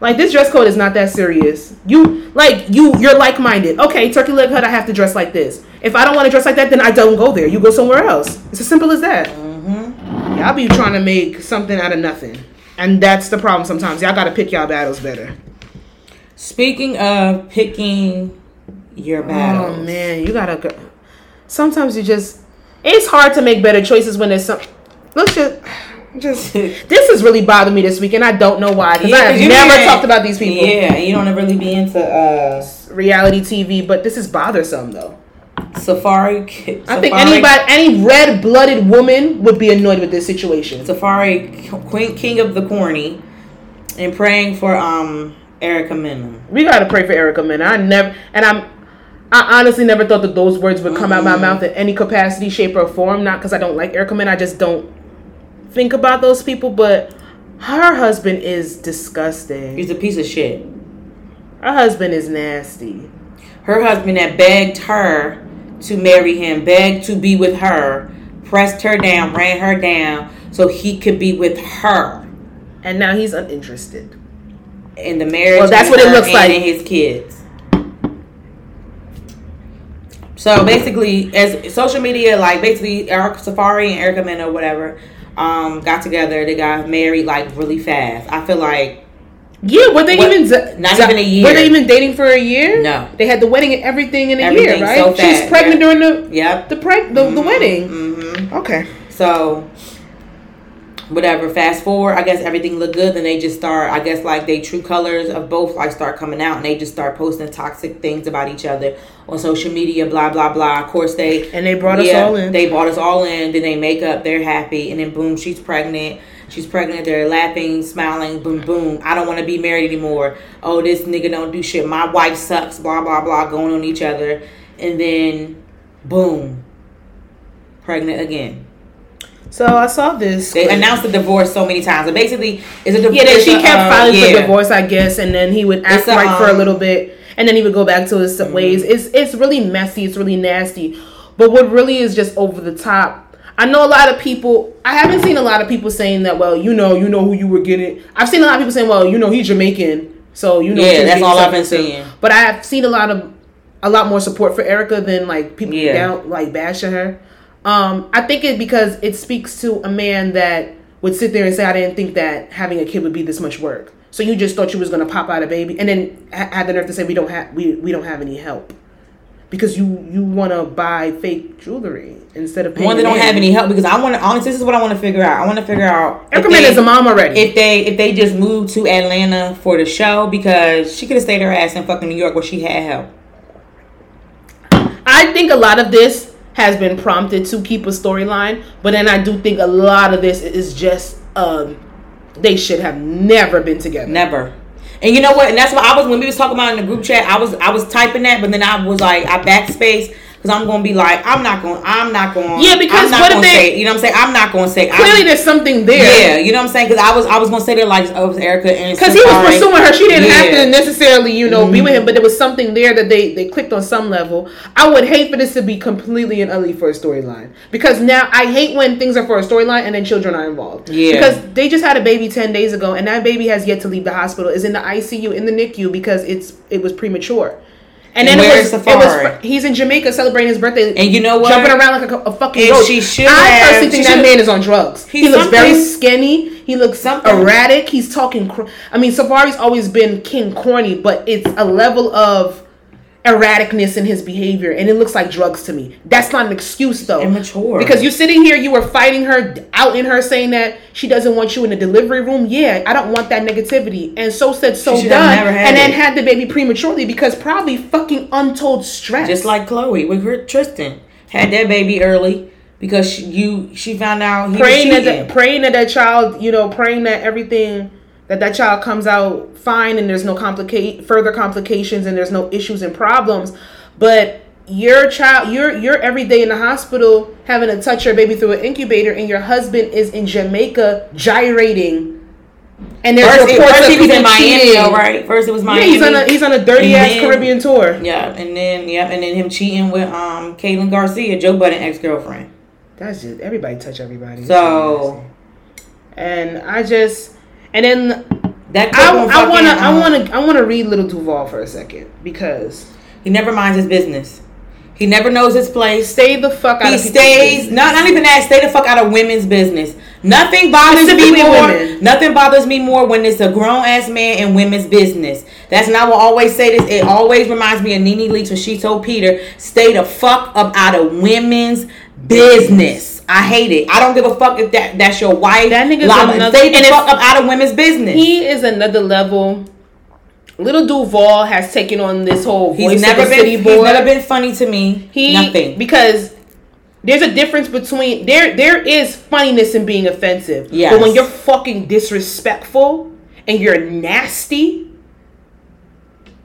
[0.01, 1.75] Like this dress code is not that serious.
[1.87, 3.81] You like you you're like minded.
[3.81, 4.63] Okay, turkey leg hut.
[4.63, 5.65] I have to dress like this.
[5.83, 7.47] If I don't want to dress like that, then I don't go there.
[7.47, 8.37] You go somewhere else.
[8.51, 9.29] It's as simple as that.
[9.29, 10.39] Mm-hmm.
[10.39, 12.39] Y'all be trying to make something out of nothing,
[12.77, 13.67] and that's the problem.
[13.67, 15.37] Sometimes y'all got to pick y'all battles better.
[16.37, 18.41] Speaking of picking
[18.95, 20.57] your battles, Oh man, you gotta.
[20.57, 20.71] Go.
[21.49, 22.43] Sometimes you just.
[22.85, 24.61] It's hard to make better choices when there's some.
[25.15, 25.61] Let's just.
[26.19, 29.17] Just this has really bothered me this week, and I don't know why because Yeah,
[29.19, 30.67] I have never talked about these people.
[30.67, 35.19] Yeah, you don't ever really be into uh reality TV, but this is bothersome though.
[35.75, 36.85] Safaree.
[36.89, 40.85] I think anybody, any red-blooded woman would be annoyed with this situation.
[40.85, 43.23] Safaree Queen King of the Corny,
[43.99, 46.41] and praying for um Erica Mena.
[46.51, 47.63] We gotta pray for Erica, man.
[47.63, 48.71] I never, and I'm,
[49.31, 51.41] I honestly never thought that those words would come out my mm.
[51.43, 53.25] mouth in any capacity, shape, or form.
[53.25, 54.29] Not because I don't like Erica, man.
[54.29, 54.91] I just don't
[55.71, 56.71] think about those people.
[56.71, 57.15] But
[57.59, 59.77] her husband is disgusting.
[59.77, 60.67] He's a piece of shit.
[61.61, 63.11] Her husband is nasty.
[63.65, 65.47] Her husband that begged her
[65.83, 68.11] to marry him, begged to be with her,
[68.45, 72.27] pressed her down, ran her down, so he could be with her
[72.83, 74.19] And now he's uninterested.
[74.97, 75.61] in the marriage.
[75.61, 76.51] Well, that's what it looks like.
[76.51, 77.38] in his kids.
[80.39, 84.99] So basically, as social media, like basically, Eric Safaree and Erica Mena or whatever,
[85.37, 86.45] um, got together.
[86.47, 88.31] They got married like really fast.
[88.33, 89.05] I feel like
[89.63, 91.45] Yeah, were they What- even z- not z- even a year.
[91.45, 92.81] Were they even dating for a year?
[92.81, 93.09] No.
[93.19, 94.99] They had the wedding and everything in a Everything year, right?
[94.99, 95.85] so pregnant yeah.
[95.85, 96.69] during the yep.
[96.69, 97.89] the preg- the, the wedding.
[97.89, 98.87] hmm Okay.
[99.11, 99.69] So,
[101.09, 101.49] whatever.
[101.49, 103.15] Fast forward, I guess everything looked good.
[103.15, 103.91] Then they just start.
[103.91, 106.93] I guess like they true colors of both like start coming out, and they just
[106.93, 108.97] start posting toxic things about each other
[109.29, 110.07] on social media.
[110.07, 110.85] Blah blah blah.
[110.85, 112.53] Of course they And they brought us all in.
[112.53, 113.53] They brought us all in.
[113.53, 114.25] Then they make up.
[114.25, 116.21] They're happy, and then boom, she's pregnant.
[116.49, 117.05] She's pregnant.
[117.05, 118.43] They're laughing, smiling.
[118.43, 119.01] Boom, boom.
[119.03, 120.39] I don't want to be married anymore.
[120.63, 121.87] Oh, this nigga don't do shit.
[121.87, 122.79] My wife sucks.
[122.79, 123.51] Blah blah blah.
[123.51, 124.43] Going on each other,
[124.79, 125.63] and then
[126.05, 126.65] boom,
[127.83, 128.68] pregnant again.
[129.51, 130.53] So I saw this.
[130.53, 132.07] They announced the divorce so many times.
[132.09, 133.17] And basically, it's a divorce.
[133.17, 134.33] Yeah, that she a, kept uh, filing yeah.
[134.33, 136.59] for divorce, I guess, and then he would act It's a, right for a um,
[136.59, 138.53] little bit, and then he would go back to his Mm-hmm.
[138.53, 138.83] ways.
[138.83, 140.05] It's it's really messy.
[140.05, 141.01] It's really nasty.
[141.37, 143.25] But what really is just over the top.
[143.57, 144.77] I know a lot of people.
[144.85, 146.39] I haven't seen a lot of people saying that.
[146.39, 148.03] Well, you know, you know who you were getting.
[148.15, 150.83] I've seen a lot of people saying, well, you know, he's Jamaican, so you know.
[150.83, 152.05] Yeah, that's all I've been seeing.
[152.21, 153.33] But I have seen a lot of
[153.83, 155.93] a lot more support for Erica than like people Yeah.
[155.95, 157.21] down like bashing her.
[157.65, 161.55] Um, I think it because it speaks to a man that would sit there and
[161.55, 164.37] say, "I didn't think that having a kid would be this much work." So you
[164.37, 166.87] just thought you was gonna pop out a baby, and then ha- had the nerve
[166.87, 168.73] to say, "We don't have we we don't have any help."
[169.51, 173.35] Because you you want to buy fake jewelry instead of paying One, they don't have
[173.35, 174.21] any help because I want to.
[174.21, 175.41] Honestly, this is what I want to figure out.
[175.43, 176.27] I want to figure out.
[176.31, 177.41] if Erica Mena they- is a mom already.
[177.41, 181.23] If they if they just moved to Atlanta for the show because she could have
[181.23, 183.07] stayed her ass in fucking New York where she had help.
[185.07, 186.28] I think a lot of this
[186.59, 190.21] has been prompted to keep a storyline, but then I do think a lot of
[190.21, 191.79] this is just um
[192.35, 194.09] they should have never been together.
[194.09, 194.55] Never.
[195.01, 195.49] And you know what?
[195.49, 197.25] And that's why I was when we was talking about in the group chat.
[197.25, 200.67] I was I was typing that, but then I was like I backspace because I'm
[200.69, 201.89] gonna be like I'm not going to.
[201.89, 202.65] I'm not going to.
[202.65, 204.33] Yeah, because I'm not what if gonna they- say you know what I'm saying I'm
[204.33, 206.05] not gonna say I'm- Clearly, there's something there.
[206.05, 208.09] yeah you know what I'm saying because I was I was gonna say that like
[208.15, 210.51] oh it was Erica and Because he was pursuing her, she didn't have Yeah.
[210.65, 210.73] Mm-hmm.
[210.73, 212.05] to necessarily, you know, be with him.
[212.05, 214.49] But there was something there that they they clicked on some level.
[214.77, 218.29] I would hate for this to be completely and utterly for a storyline because now
[218.33, 220.89] I hate when things are for a storyline and then children are involved.
[220.89, 221.13] Yeah.
[221.15, 223.89] Because they just had a baby ten days ago, and that baby has yet to
[223.89, 224.51] leave the hospital.
[224.51, 227.59] Is in the ICU in the NICU because it's it was premature.
[228.15, 229.35] And, And then it was, it Safaree?
[229.37, 230.93] was he's in Jamaica celebrating his birthday.
[230.97, 231.51] And you know what?
[231.51, 232.87] Jumping around like a, a fucking And roach.
[232.87, 235.07] she should I have- personally think that man is on drugs.
[235.07, 236.49] He looks very skinny.
[236.65, 237.31] He looks Something.
[237.39, 237.89] erratic.
[237.89, 238.49] He's talking.
[238.49, 242.63] Cr- I mean, Safaree's always been king corny, but it's a level of
[243.25, 245.99] erraticness in his behavior, and it looks like drugs to me.
[246.05, 247.21] That's not an excuse though.
[247.21, 247.79] Immature.
[247.79, 251.35] Because you're sitting here, you were fighting her out in her, saying that she doesn't
[251.35, 252.47] want you in the delivery room.
[252.47, 254.15] Yeah, I don't want that negativity.
[254.17, 255.97] And so said, so done, and then it.
[255.97, 259.29] had the baby prematurely because probably fucking untold stress.
[259.29, 264.23] just like Khloé with her Tristan had that baby early because she, you she found
[264.23, 267.91] out praying that the, praying that that child, you know, praying that everything
[268.29, 272.49] that that child comes out fine and there's no complicate further complications and there's no
[272.53, 273.53] issues and problems.
[273.99, 278.35] But your child, you're you're every day in the hospital having to touch your baby
[278.37, 282.15] through an incubator, and your husband is in Jamaica gyrating.
[283.03, 284.75] And there's First, reports first of he was in Miami, cheating.
[284.75, 285.27] though, right?
[285.27, 285.87] First it was Miami.
[285.87, 287.99] Yeah, he's on a he's on a dirty ass Caribbean tour.
[288.03, 291.99] yeah, and then yep, and then him cheating with um Kaylin Garcia, Joe Budden ex
[291.99, 292.53] girlfriend.
[292.99, 294.45] That's just everybody touch everybody.
[294.45, 295.25] So
[296.17, 297.35] and I just
[297.73, 301.61] and then that I, I wanna I um, wanna I wanna read Lil Duval for
[301.61, 302.91] a second because
[303.25, 304.43] He never minds his business.
[304.95, 306.11] He never knows his place.
[306.11, 308.43] stay the fuck out He stays not not even that.
[308.45, 309.95] Stay the fuck out of women's business.
[310.25, 311.69] Nothing bothers me more.
[311.69, 312.03] women.
[312.03, 315.45] Nothing bothers me more when it's a grown ass man in women's business.
[315.71, 316.91] That's and I will always say this.
[316.91, 320.73] It always reminds me of Nene Leakes when she told Peter, "Stay the fuck up
[320.77, 321.87] out of women's
[322.27, 323.89] business." I hate it.
[323.91, 325.69] I don't give a fuck if that that's your wife.
[325.71, 326.33] That nigga's Lala.
[326.33, 328.15] another- Stay the and fuck up out of women's business.
[328.15, 329.65] He is another level.
[330.61, 333.45] Lil Duval has taken on this whole voice he's never of the been.
[333.45, 335.09] city He's never been funny to me.
[335.13, 335.79] he Nothing.
[335.79, 336.35] because
[337.05, 340.73] there's a difference between there there is funniness in being offensive.
[340.73, 340.93] Yes.
[340.93, 343.13] But when you're fucking disrespectful
[343.47, 344.88] and you're nasty,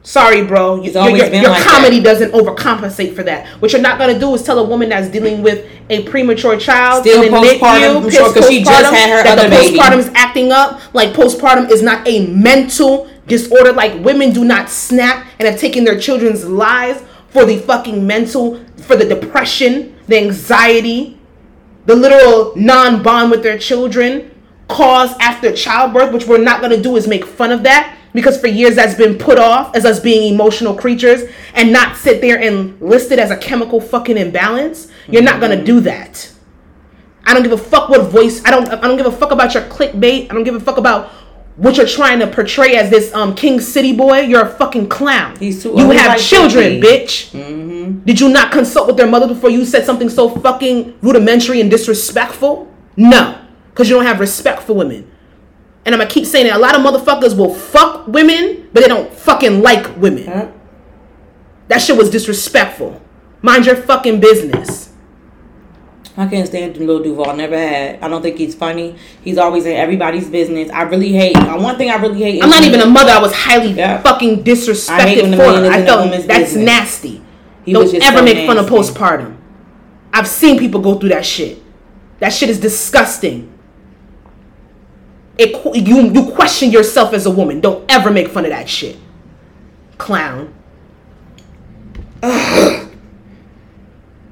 [0.03, 0.81] sorry, bro.
[0.83, 3.47] It's your always your, your like comedy doesn't overcompensate for that.
[3.61, 7.03] What you're not gonna do is tell a woman that's dealing with a premature child
[7.03, 9.77] Still postpartum, NICU, I'm sure, 'cause she just postpartum, had her that other the baby.
[9.77, 10.79] postpartum is acting up.
[10.93, 13.71] Like postpartum is not a mental disorder.
[13.73, 18.59] Like women do not snap and have taken their children's lives for the fucking mental,
[18.77, 21.17] for the depression, the anxiety,
[21.85, 24.29] the literal non-bond with their children
[24.67, 28.47] caused after childbirth, which we're not gonna do is make fun of that because for
[28.47, 32.79] years that's been put off as us being emotional creatures and not sit there and
[32.81, 34.87] list it as a chemical fucking imbalance.
[35.07, 36.31] You're not gonna do that.
[37.25, 38.43] I don't give a fuck what voice.
[38.45, 38.67] I don't.
[38.69, 40.29] I don't give a fuck about your clickbait.
[40.29, 41.09] I don't give a fuck about
[41.55, 44.19] what you're trying to portray as this um King City boy.
[44.21, 45.37] You're a fucking clown.
[45.37, 46.81] He's too You have like children, 50.
[46.81, 48.05] bitch.
[48.05, 51.69] Did you not consult with their mother before you said something so fucking rudimentary and
[51.71, 52.69] disrespectful?
[52.97, 53.39] No,
[53.69, 55.09] because you don't have respect for women.
[55.85, 56.53] And I'm gonna keep saying it.
[56.53, 60.25] A lot of motherfuckers will fuck women, but they don't fucking like women.
[60.27, 60.47] Huh?
[61.67, 63.01] That shit was disrespectful.
[63.41, 64.91] Mind your fucking business.
[66.15, 67.35] I can't stand Lil Duval.
[67.35, 67.99] Never had.
[68.01, 68.95] I don't think he's funny.
[69.23, 70.69] He's always in everybody's business.
[70.69, 71.35] I really hate.
[71.35, 72.43] uh, One thing I really hate.
[72.43, 73.11] I'm not even a mother.
[73.11, 73.99] I was highly Yeah.
[74.01, 76.55] fucking disrespected for I felt that's business.
[76.55, 77.21] nasty.
[77.65, 79.37] He Don't just ever so make fun of postpartum.
[80.13, 81.57] I've seen people go through that shit.
[82.19, 83.51] That shit is disgusting.
[85.37, 87.59] It you you question yourself as a woman.
[87.59, 88.97] Don't ever make fun of that shit.
[89.97, 90.53] Clown.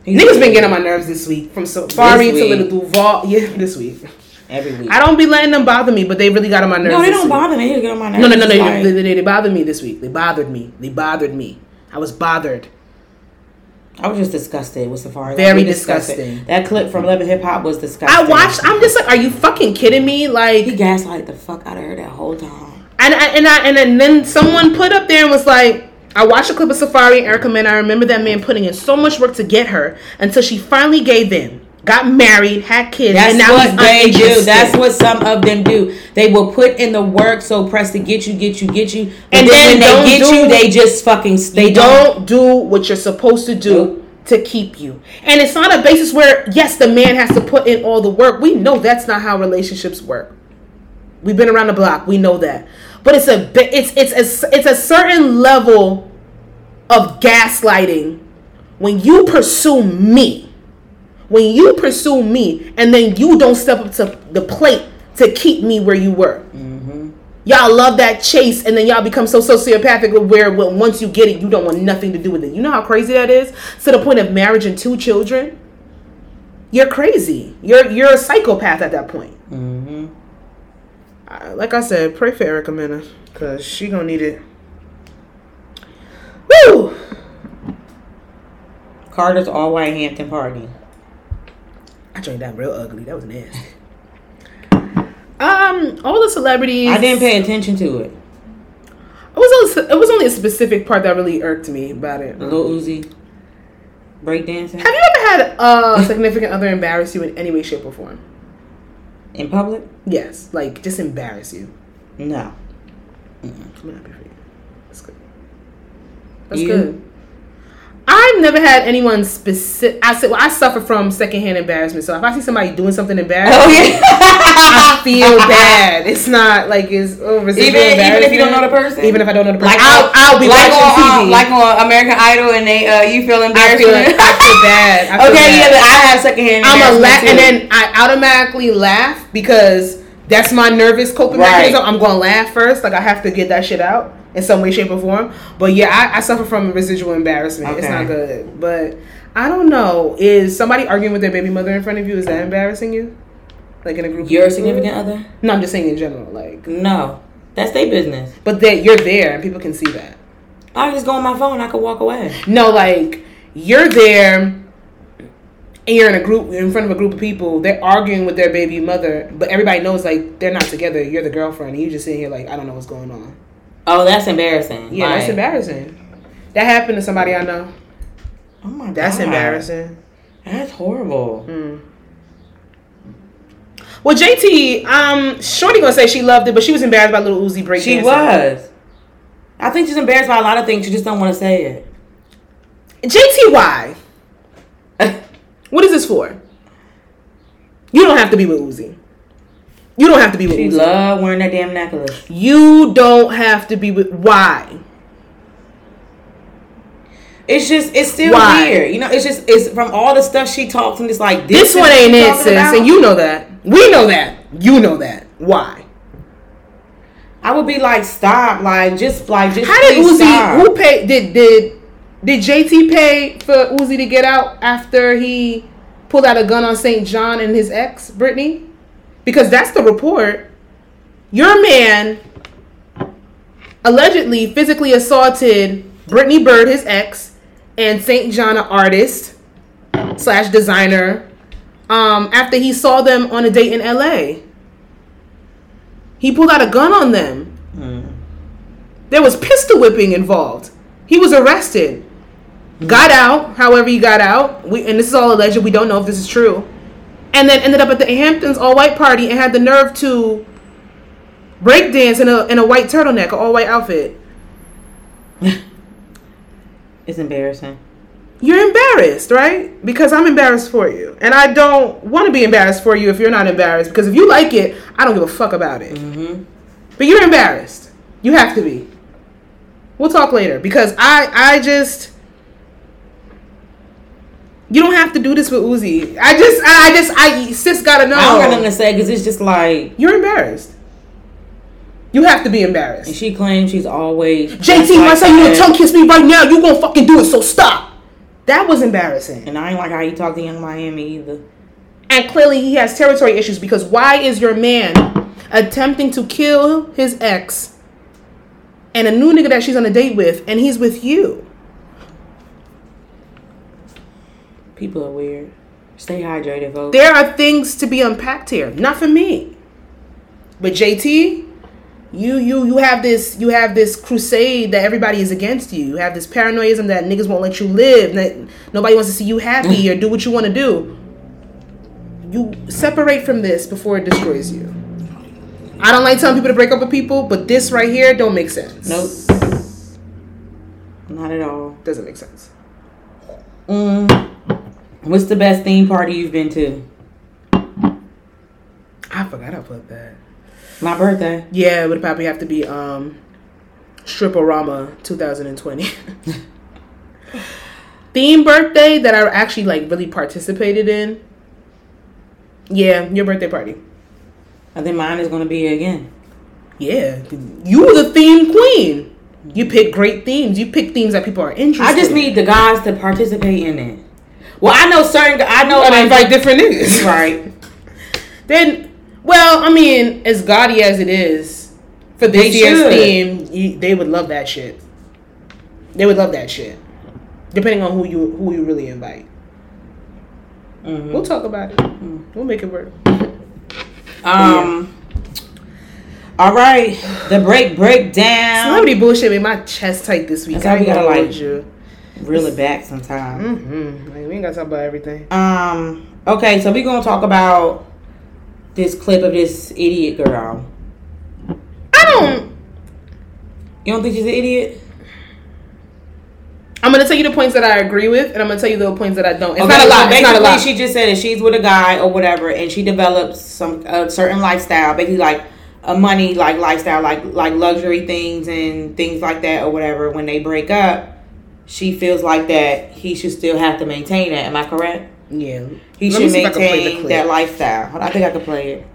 [0.05, 1.51] Niggas been getting on my nerves this week.
[1.51, 2.45] From Safaree to.
[2.55, 3.25] Lil Duval.
[3.27, 3.97] Yeah, this week.
[4.49, 4.89] every week.
[4.91, 6.91] I don't be letting them bother me, but they really got on my nerves.
[6.93, 7.29] no, they don't week.
[7.29, 7.73] bother me.
[7.73, 8.21] They get on my nerves.
[8.21, 8.55] No, no, no, no.
[8.63, 10.01] Like- They, they, they bothered me this week.
[10.01, 10.73] They bothered me.
[10.79, 11.59] They bothered me.
[11.91, 12.67] I was bothered.
[13.99, 15.35] I was just disgusted with Safaree.
[15.35, 16.43] Very Like, disgusting.
[16.45, 18.25] That clip from Love and Hip Hop was disgusting.
[18.25, 18.61] I watched.
[18.63, 20.27] I'm just like, are you fucking kidding me?
[20.27, 22.85] Like he gaslighted the fuck out of her that whole time.
[22.99, 26.25] and I, and I, and then, then someone put up there and was like, I
[26.25, 27.69] watched a clip of Safaree and Erica Mena.
[27.69, 31.01] I remember that man putting in so much work to get her until she finally
[31.03, 34.41] gave in, got married, had kids, That's and now what they do.
[34.41, 35.97] That's what some of them do.
[36.13, 39.05] They will put in the work so pressed to get you, get you, get you.
[39.31, 42.15] But And then, when they get do- you, they just fucking they don't.
[42.17, 45.01] don't do what you're supposed to do to keep you.
[45.23, 48.09] And it's not a basis where yes, the man has to put in all the
[48.09, 48.39] work.
[48.41, 50.35] We know that's not how relationships work.
[51.23, 52.05] We've been around the block.
[52.05, 52.67] We know that.
[53.03, 56.11] But it's a it's it's a, it's a certain level
[56.91, 58.19] of gaslighting
[58.77, 60.50] when you pursue me.
[61.31, 64.83] When you pursue me and then you don't step up to the plate
[65.15, 66.43] to keep me where you were.
[67.43, 71.27] Y'all love that chase, and then y'all become so sociopathic where when, once you get
[71.27, 72.53] it, you don't want nothing to do with it.
[72.53, 73.51] You know how crazy that is
[73.83, 75.57] to the point of marriage and two children.
[76.69, 77.55] You're crazy.
[77.63, 79.35] You're you're a psychopath at that point.
[81.27, 84.41] Uh, like I said, pray for Erica Mena because she gonna need it.
[86.67, 86.95] Woo!
[89.09, 90.69] Carter's all white Hampton party.
[92.15, 93.03] I drank that real ugly.
[93.05, 93.59] That was nasty.
[95.39, 96.89] Um, all the celebrities.
[96.89, 98.11] I didn't pay attention to it.
[99.33, 102.37] It was only, it was only a specific part that really irked me about it.
[102.37, 103.11] The Lil Uzi
[104.23, 107.91] breakdancing Have you ever had a significant other embarrass you in any way, shape, or
[107.91, 108.19] form?
[109.33, 109.81] in public.
[110.05, 111.73] Yes, like just embarrass you.
[112.17, 112.53] No.
[113.43, 114.29] I'm happy for you.
[114.87, 115.15] That's good.
[116.49, 116.67] That's You?
[116.67, 117.10] good.
[118.13, 119.99] I've never had anyone specific.
[120.03, 122.03] I said, well, I suffer from secondhand embarrassment.
[122.03, 123.99] So if I see somebody doing something embarrassing, Oh yeah.
[124.03, 126.05] I feel bad.
[126.07, 129.05] It's not like it's oh, residual even even if you don't know the person.
[129.05, 131.19] Even if I don't know the person, Like I'll, on- I'll be like watching on,
[131.19, 131.23] TV.
[131.23, 133.83] um, like on American Idol, and they uh, you feel I embarrassed.
[133.83, 134.99] feel, I feel bad.
[135.07, 135.57] I feel okay, bad.
[135.57, 136.65] yeah, but I have secondhand.
[136.65, 141.71] I'm a laugh, embarrassment, and then I automatically laugh because that's my nervous coping Right.
[141.71, 141.85] mechanism.
[141.85, 144.71] I'm gonna laugh first, like I have to get that shit out in some way,
[144.71, 145.33] shape, or form.
[145.59, 147.77] But yeah, I, I suffer from residual embarrassment.
[147.77, 148.97] It's not good, but
[149.35, 150.15] I don't know.
[150.19, 152.17] Is somebody arguing with their baby mother in front of you?
[152.17, 153.15] Is that embarrassing you?
[153.83, 154.25] Like in a group?
[154.25, 155.25] of your significant other.
[155.41, 156.31] No, I'm just saying in general.
[156.31, 157.23] Like, No,
[157.55, 158.33] that's their business.
[158.43, 160.17] but that you're there and people can see that.
[160.75, 161.59] I just go on my phone.
[161.59, 162.39] I could walk away.
[162.47, 163.23] No, like
[163.53, 164.61] you're there
[165.87, 168.35] and you're in a group in front of a group of people, they're arguing with
[168.35, 171.01] their baby mother, but everybody knows like they're not together.
[171.01, 173.35] You're the girlfriend, and you just sitting here like I don't know what's going on.
[173.87, 174.93] Oh, that's embarrassing.
[174.93, 175.97] Yeah, that's embarrassing.
[176.53, 177.71] That happened to somebody I know.
[178.63, 178.95] Oh my god.
[178.95, 179.25] That's God.
[179.25, 179.97] embarrassing.
[180.45, 181.45] That's horrible.
[181.47, 181.81] Mm.
[184.03, 187.41] Well, JT, um, Shorty gonna say she loved it, but she was embarrassed by Lil
[187.41, 187.83] Uzi break.
[187.83, 188.69] She was.
[189.59, 190.85] I think she's embarrassed by a lot of things.
[190.85, 191.87] She just don't want to say it.
[193.03, 193.95] JT, why?
[195.69, 196.39] What is this for?
[197.93, 198.97] You don't have to be with Uzi.
[199.97, 200.77] You don't have to be with She Uzi.
[200.77, 202.29] love wearing that damn necklace.
[202.29, 204.11] You don't have to be with.
[204.11, 204.79] Why?
[207.47, 208.69] It's just it's still Why?
[208.69, 208.93] weird.
[208.93, 211.71] You know, it's just it's from all the stuff she talks and it's like This
[211.71, 212.75] is one ain't it, sis, about.
[212.77, 213.49] and you know that.
[213.63, 214.37] We know that.
[214.59, 215.27] You know that.
[215.37, 215.85] Why?
[217.43, 219.69] I would be like, stop, like just like just.
[219.69, 220.15] How did Uzi?
[220.17, 220.59] stop.
[220.61, 221.07] Who paid?
[221.07, 221.81] Did did
[222.23, 225.65] did JT pay for Uzi to get out after he
[226.07, 227.05] pulled out a gun on St.
[227.05, 228.67] John and his ex Brittany?
[229.25, 230.49] Because that's the report.
[231.31, 232.19] Your man
[233.83, 237.35] allegedly physically assaulted Brittany Byrd, his ex,
[237.77, 238.33] and St.
[238.33, 239.35] John, an artist
[240.17, 241.29] slash designer,
[241.89, 244.41] um, after he saw them on a date in LA.
[246.19, 247.57] He pulled out a gun on them.
[247.75, 248.13] Mm.
[249.09, 250.71] There was pistol whipping involved.
[251.07, 252.05] He was arrested.
[252.85, 254.67] Got out, however he got out.
[254.67, 255.57] We and this is all alleged.
[255.57, 256.67] We don't know if this is true.
[257.33, 260.45] And then ended up at the Hamptons all white party and had the nerve to
[261.61, 264.19] break dance in a in a white turtleneck, an all white outfit.
[267.07, 267.77] It's embarrassing.
[268.41, 269.83] You're embarrassed, right?
[269.85, 271.17] Because I'm embarrassed for you.
[271.19, 273.89] And I don't want to be embarrassed for you if you're not embarrassed.
[273.89, 275.95] Because if you like it, I don't give a fuck about it.
[275.95, 276.43] Mm-hmm.
[276.97, 277.91] But you're embarrassed.
[278.21, 278.87] You have to be.
[279.97, 282.11] We'll talk later because I I just
[284.71, 286.17] you don't have to do this with Uzi.
[286.17, 288.15] I just I, just I sis gotta know.
[288.15, 290.71] I don't got nothing to say because it's just like, You're embarrassed.
[292.13, 293.13] You have to be and embarrassed.
[293.13, 294.53] she claims she's always.
[294.53, 295.57] JT, just if I like say you to that.
[295.57, 297.25] tongue kiss me right now, you gonna fucking do it.
[297.25, 297.91] So stop.
[298.47, 299.47] That was embarrassing.
[299.47, 301.41] And I ain't like how you talk to Yung Miami either.
[302.09, 307.17] And clearly he has territory issues because why is your man attempting to kill his
[307.21, 307.77] ex
[308.93, 311.49] and a new nigga that she's on a date with and he's with you?
[314.81, 315.51] People are weird.
[315.95, 316.97] Stay hydrated, folks.
[316.97, 318.71] There are things to be unpacked here.
[318.71, 319.55] Not for me.
[320.59, 321.47] But JT,
[322.11, 325.85] you you you have this you have this crusade that everybody is against you.
[325.85, 328.35] You have this paranoism that niggas won't let you live, that
[328.73, 330.97] nobody wants to see you happy or do what you want to do.
[332.31, 334.65] You separate from this before it destroys you.
[335.79, 338.33] I don't like telling people to break up with people, but this right here don't
[338.33, 338.89] make sense.
[338.89, 339.11] Nope.
[341.07, 341.77] Not at all.
[341.83, 342.49] Doesn't make sense.
[343.67, 344.31] Mm.
[345.01, 346.87] What's the best theme party you've been to?
[349.11, 350.13] I forgot I put that.
[350.79, 351.45] My birthday.
[351.51, 353.17] Yeah, it would probably have to be um
[354.03, 355.85] Striporama 2020.
[358.13, 361.23] Theme birthday that I actually like really participated in.
[362.69, 363.75] Yeah, your birthday party.
[364.75, 366.11] I think mine is gonna be again.
[366.77, 367.23] Yeah,
[367.63, 369.15] you were the theme queen.
[369.53, 370.59] You pick great themes.
[370.59, 371.91] You pick themes that people are interested.
[371.91, 373.99] I just need the guys to participate in it.
[374.61, 375.41] Well, I know certain.
[375.47, 377.03] I know like invite different niggas.
[377.05, 377.51] right.
[378.47, 381.73] Then, well, I mean, as gaudy as it is
[382.17, 384.79] for this They year's theme, you, they would love that shit.
[385.93, 386.77] They would love that shit,
[387.53, 389.25] depending on who you who you really invite.
[390.85, 391.11] Mhm.
[391.11, 391.79] We'll talk about it.
[392.35, 392.91] We'll make it work.
[394.23, 394.95] Um.
[396.39, 396.97] All right,
[397.29, 398.65] the break breakdown.
[398.67, 400.55] Celebrity bullshit made my chest tight this week.
[400.55, 401.65] That's how I we gotta like- you.
[402.27, 403.57] Reel it back sometime.
[403.57, 404.07] Mm-hmm.
[404.07, 405.27] Like, we ain't gotta talk about everything.
[405.31, 406.07] Um.
[406.27, 407.85] Okay, so we're gonna talk about
[408.75, 410.65] this clip of this idiot girl.
[411.93, 412.55] I don't.
[413.85, 414.81] You don't think she's an idiot?
[416.83, 418.77] I'm gonna tell you the points that I agree with, and I'm gonna tell you
[418.77, 419.51] the points that I don't.
[419.55, 420.11] It's Okay, not a so lot.
[420.11, 420.59] It's not a basically, lot.
[420.61, 424.09] She just said that she's with a guy or whatever, and she develops some a
[424.09, 425.43] certain lifestyle, basically like
[425.83, 430.09] a money like lifestyle, like like luxury things and things like that or whatever.
[430.09, 431.10] When they break up,
[431.71, 434.45] she feels like that he should still have to maintain that.
[434.45, 435.09] Am I correct?
[435.29, 435.65] yeah.
[435.97, 437.87] He Let should see if I can play the maintain that lifestyle.
[437.87, 438.87] Hold on, I think I can play it.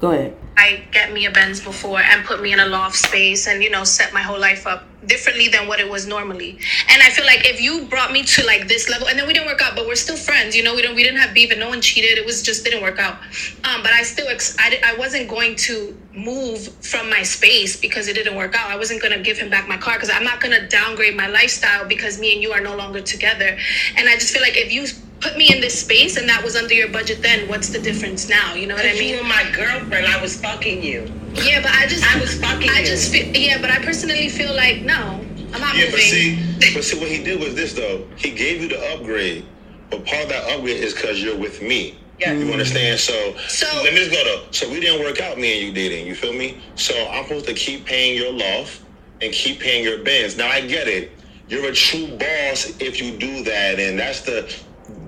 [0.00, 0.36] Go ahead.
[0.56, 3.70] I get me a Benz before and put me in a loft space and you
[3.70, 6.58] know set my whole life up differently than what it was normally.
[6.88, 9.32] And I feel like if you brought me to like this level, and then we
[9.32, 10.56] didn't work out, but we're still friends.
[10.56, 12.18] You know, we don't we didn't have beef and no one cheated.
[12.18, 13.18] It was just didn't work out.
[13.64, 18.08] Um, but I still ex- I, I wasn't going to move from my space because
[18.08, 18.70] it didn't work out.
[18.70, 21.86] I wasn't gonna give him back my car because I'm not gonna downgrade my lifestyle
[21.86, 23.56] because me and you are no longer together.
[23.96, 24.86] And I just feel like if you
[25.20, 28.28] put me in this space and that was under your budget then what's the difference
[28.28, 31.10] now you know what i mean you were my girlfriend, I was fucking you.
[31.34, 32.86] yeah, but I just I was fucking I you.
[32.86, 35.20] just feel yeah, but I personally feel like no,
[35.54, 36.38] I'm not Yeah, but see,
[36.74, 38.06] but see what he did was this though.
[38.16, 39.44] He gave you the upgrade,
[39.90, 41.98] but part of that upgrade is because you're with me.
[42.18, 42.32] Yeah.
[42.32, 42.98] You understand?
[42.98, 44.44] So, So- let me just go though.
[44.50, 46.06] So we didn't work out, me and you dating.
[46.06, 46.60] You feel me?
[46.74, 48.82] So I'm supposed to keep paying your loft
[49.22, 50.36] and keep paying your Benz.
[50.36, 51.12] Now I get it.
[51.48, 54.52] You're a true boss if you do that, and that's the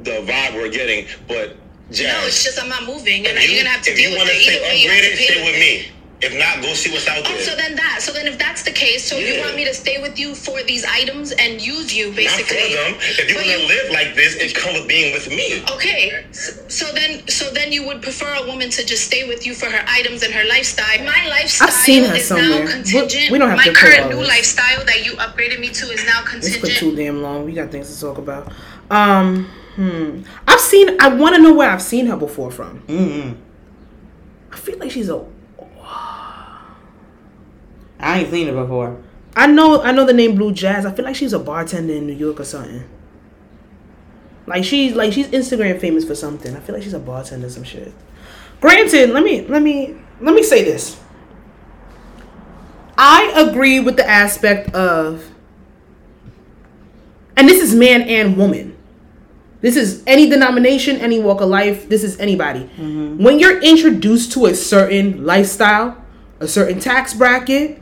[0.04, 1.06] the vibe we're getting.
[1.28, 1.56] But
[1.90, 4.10] Jazz, no, it's just I'm not moving, and if you're gonna have to if deal
[4.10, 4.46] you with wanna it.
[4.46, 5.96] Either way, stay you have to upgraded, pay stay with me.
[6.22, 7.32] If not, go see what's out there.
[7.34, 8.02] Oh, so then that.
[8.02, 10.62] So then, if that's the case, so you want me to stay with you for
[10.62, 12.28] these items and use you basically?
[12.28, 12.76] Not basically?
[12.76, 12.94] for them.
[13.00, 15.64] If you But want to live like this, it comes with being with me.
[15.72, 19.46] Okay, so, so then, so then you would prefer a woman to just stay with
[19.46, 20.98] you for her items and her lifestyle.
[21.04, 22.66] My lifestyle I've seen her is somewhere.
[22.66, 23.30] now contingent.
[23.32, 25.86] we don't have My to put all current new lifestyle that you upgraded me to
[25.86, 26.42] is now contingent.
[26.42, 26.96] This clip contingent.
[26.96, 27.46] too damn long.
[27.46, 28.52] We got things to talk about.
[28.90, 29.48] Um,
[29.80, 30.22] hmm.
[30.46, 30.96] I've seen.
[31.00, 32.82] I want to know where I've seen her before from.
[32.82, 33.40] Mm-hmm.
[34.52, 35.24] I feel like she's a.
[37.98, 39.02] I ain't seen it before.
[39.36, 39.82] I know.
[39.82, 40.86] I know the name Blue Jazz.
[40.86, 42.84] I feel like she's a bartender in New York or something.
[44.46, 46.56] Like she's like she's Instagram famous for something.
[46.56, 47.92] I feel like she's a bartender or some shit.
[48.60, 51.00] Granted, let me let me let me say this.
[52.98, 55.30] I agree with the aspect of
[57.36, 58.69] and this is man and woman.
[59.60, 61.88] This is any denomination, any walk of life.
[61.88, 62.60] This is anybody.
[62.60, 63.22] Mm-hmm.
[63.22, 66.02] When you're introduced to a certain lifestyle,
[66.40, 67.80] a certain tax bracket,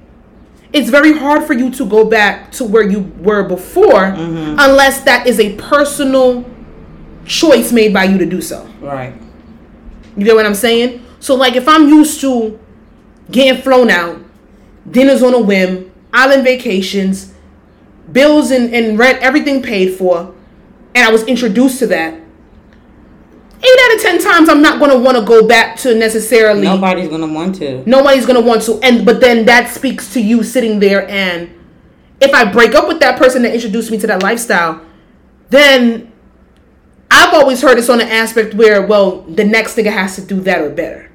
[0.73, 4.57] it's very hard for you to go back to where you were before mm-hmm.
[4.59, 6.45] unless that is a personal
[7.25, 8.67] choice made by you to do so.
[8.81, 9.15] Right.
[10.17, 11.05] You get what I'm saying?
[11.21, 12.59] So like if I'm used to
[13.31, 14.21] getting flown out,
[14.91, 17.35] dinners on a whim, island vacations,
[18.11, 20.35] bills and, and rent, everything paid for,
[20.99, 25.23] and I was introduced to that, eight out of ten times I'm not gonna wanna
[25.23, 27.83] go back to necessarily Nobody's gonna want to.
[27.89, 31.51] nobody's gonna want to and but then that speaks to you sitting there and
[32.21, 34.81] if i break up with that person that introduced me to that lifestyle
[35.51, 36.13] then
[37.11, 40.41] i've always heard it's on the aspect where well the next nigga has to do
[40.41, 41.11] that or better.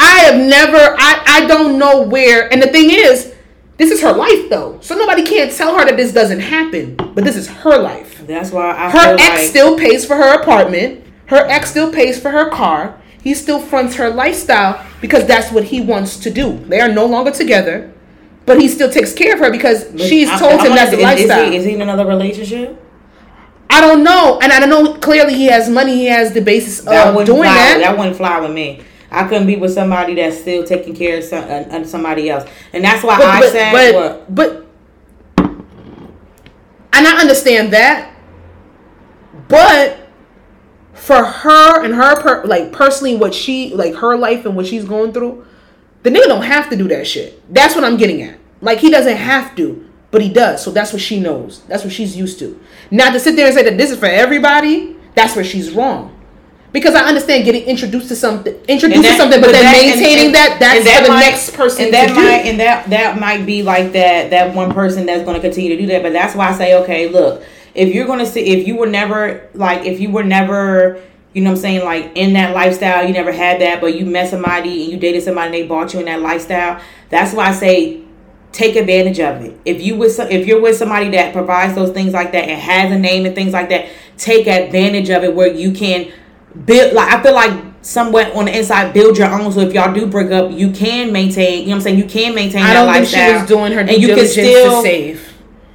[0.00, 3.34] I have never i i don't know where and the thing is
[3.78, 4.78] this is her life though.
[4.80, 8.50] So nobody can't tell her that this doesn't happen but this is her life That's
[8.50, 11.04] why I her ex like still pays for her apartment.
[11.26, 13.00] Her ex still pays for her car.
[13.22, 16.58] He still fronts her lifestyle because that's what he wants to do.
[16.66, 17.92] They are no longer together,
[18.46, 20.90] but he still takes care of her because she's I- told I'm him gonna- that's
[20.90, 21.44] the is- lifestyle.
[21.44, 22.78] Is he, is he in another relationship?
[23.70, 24.94] I don't know, and I don't know.
[24.94, 25.94] Clearly, he has money.
[25.94, 27.54] He has the basis That of wouldn't doing fly.
[27.54, 27.78] that.
[27.80, 28.82] That wouldn't fly with me.
[29.10, 32.44] I couldn't be with somebody that's still taking care of some, uh, uh, somebody else,
[32.72, 34.34] and that's why I but, said but, what.
[34.34, 34.66] but
[36.94, 38.11] and I understand that,
[39.52, 39.98] but
[40.94, 44.84] for her and her per, like personally, what she like her life and what she's
[44.84, 45.44] going through,
[46.02, 47.42] the nigga don't have to do that shit.
[47.52, 48.38] That's what I'm getting at.
[48.60, 50.62] Like he doesn't have to, but he does.
[50.62, 51.60] So that's what she knows.
[51.68, 52.58] That's what she's used to.
[52.90, 54.96] Not to sit there and say that this is for everybody.
[55.14, 56.18] That's where she's wrong.
[56.72, 60.00] Because I understand getting introduced to something, introduced And to something, but, then that- and-
[60.00, 62.42] maintaining and- that, that's and that for the might- next person and that to might,
[62.44, 62.48] do.
[62.50, 65.82] And that that might be like that that one person that's going to continue to
[65.82, 66.02] do that.
[66.02, 67.42] But that's why I say, okay, look,
[67.74, 71.02] if you're to see, if you were never like, if you were never,
[71.32, 74.04] you know, what I'm saying, like in that lifestyle, you never had that, but you
[74.04, 76.80] met somebody and you dated somebody and they bought you in that lifestyle.
[77.08, 77.98] That's why I say.
[78.52, 79.58] Take advantage of it.
[79.64, 82.60] If you with some, if you're with somebody that provides those things like that and
[82.60, 86.12] has a name and things like that, take advantage of it where you can
[86.66, 89.50] build like I feel like somewhat on the inside build your own.
[89.52, 91.60] So if y'all do break up, you can maintain.
[91.60, 91.98] You know what I'm saying?
[91.98, 92.62] You can maintain.
[92.62, 95.31] I that don't think lifestyle, she was doing her and you can still- save.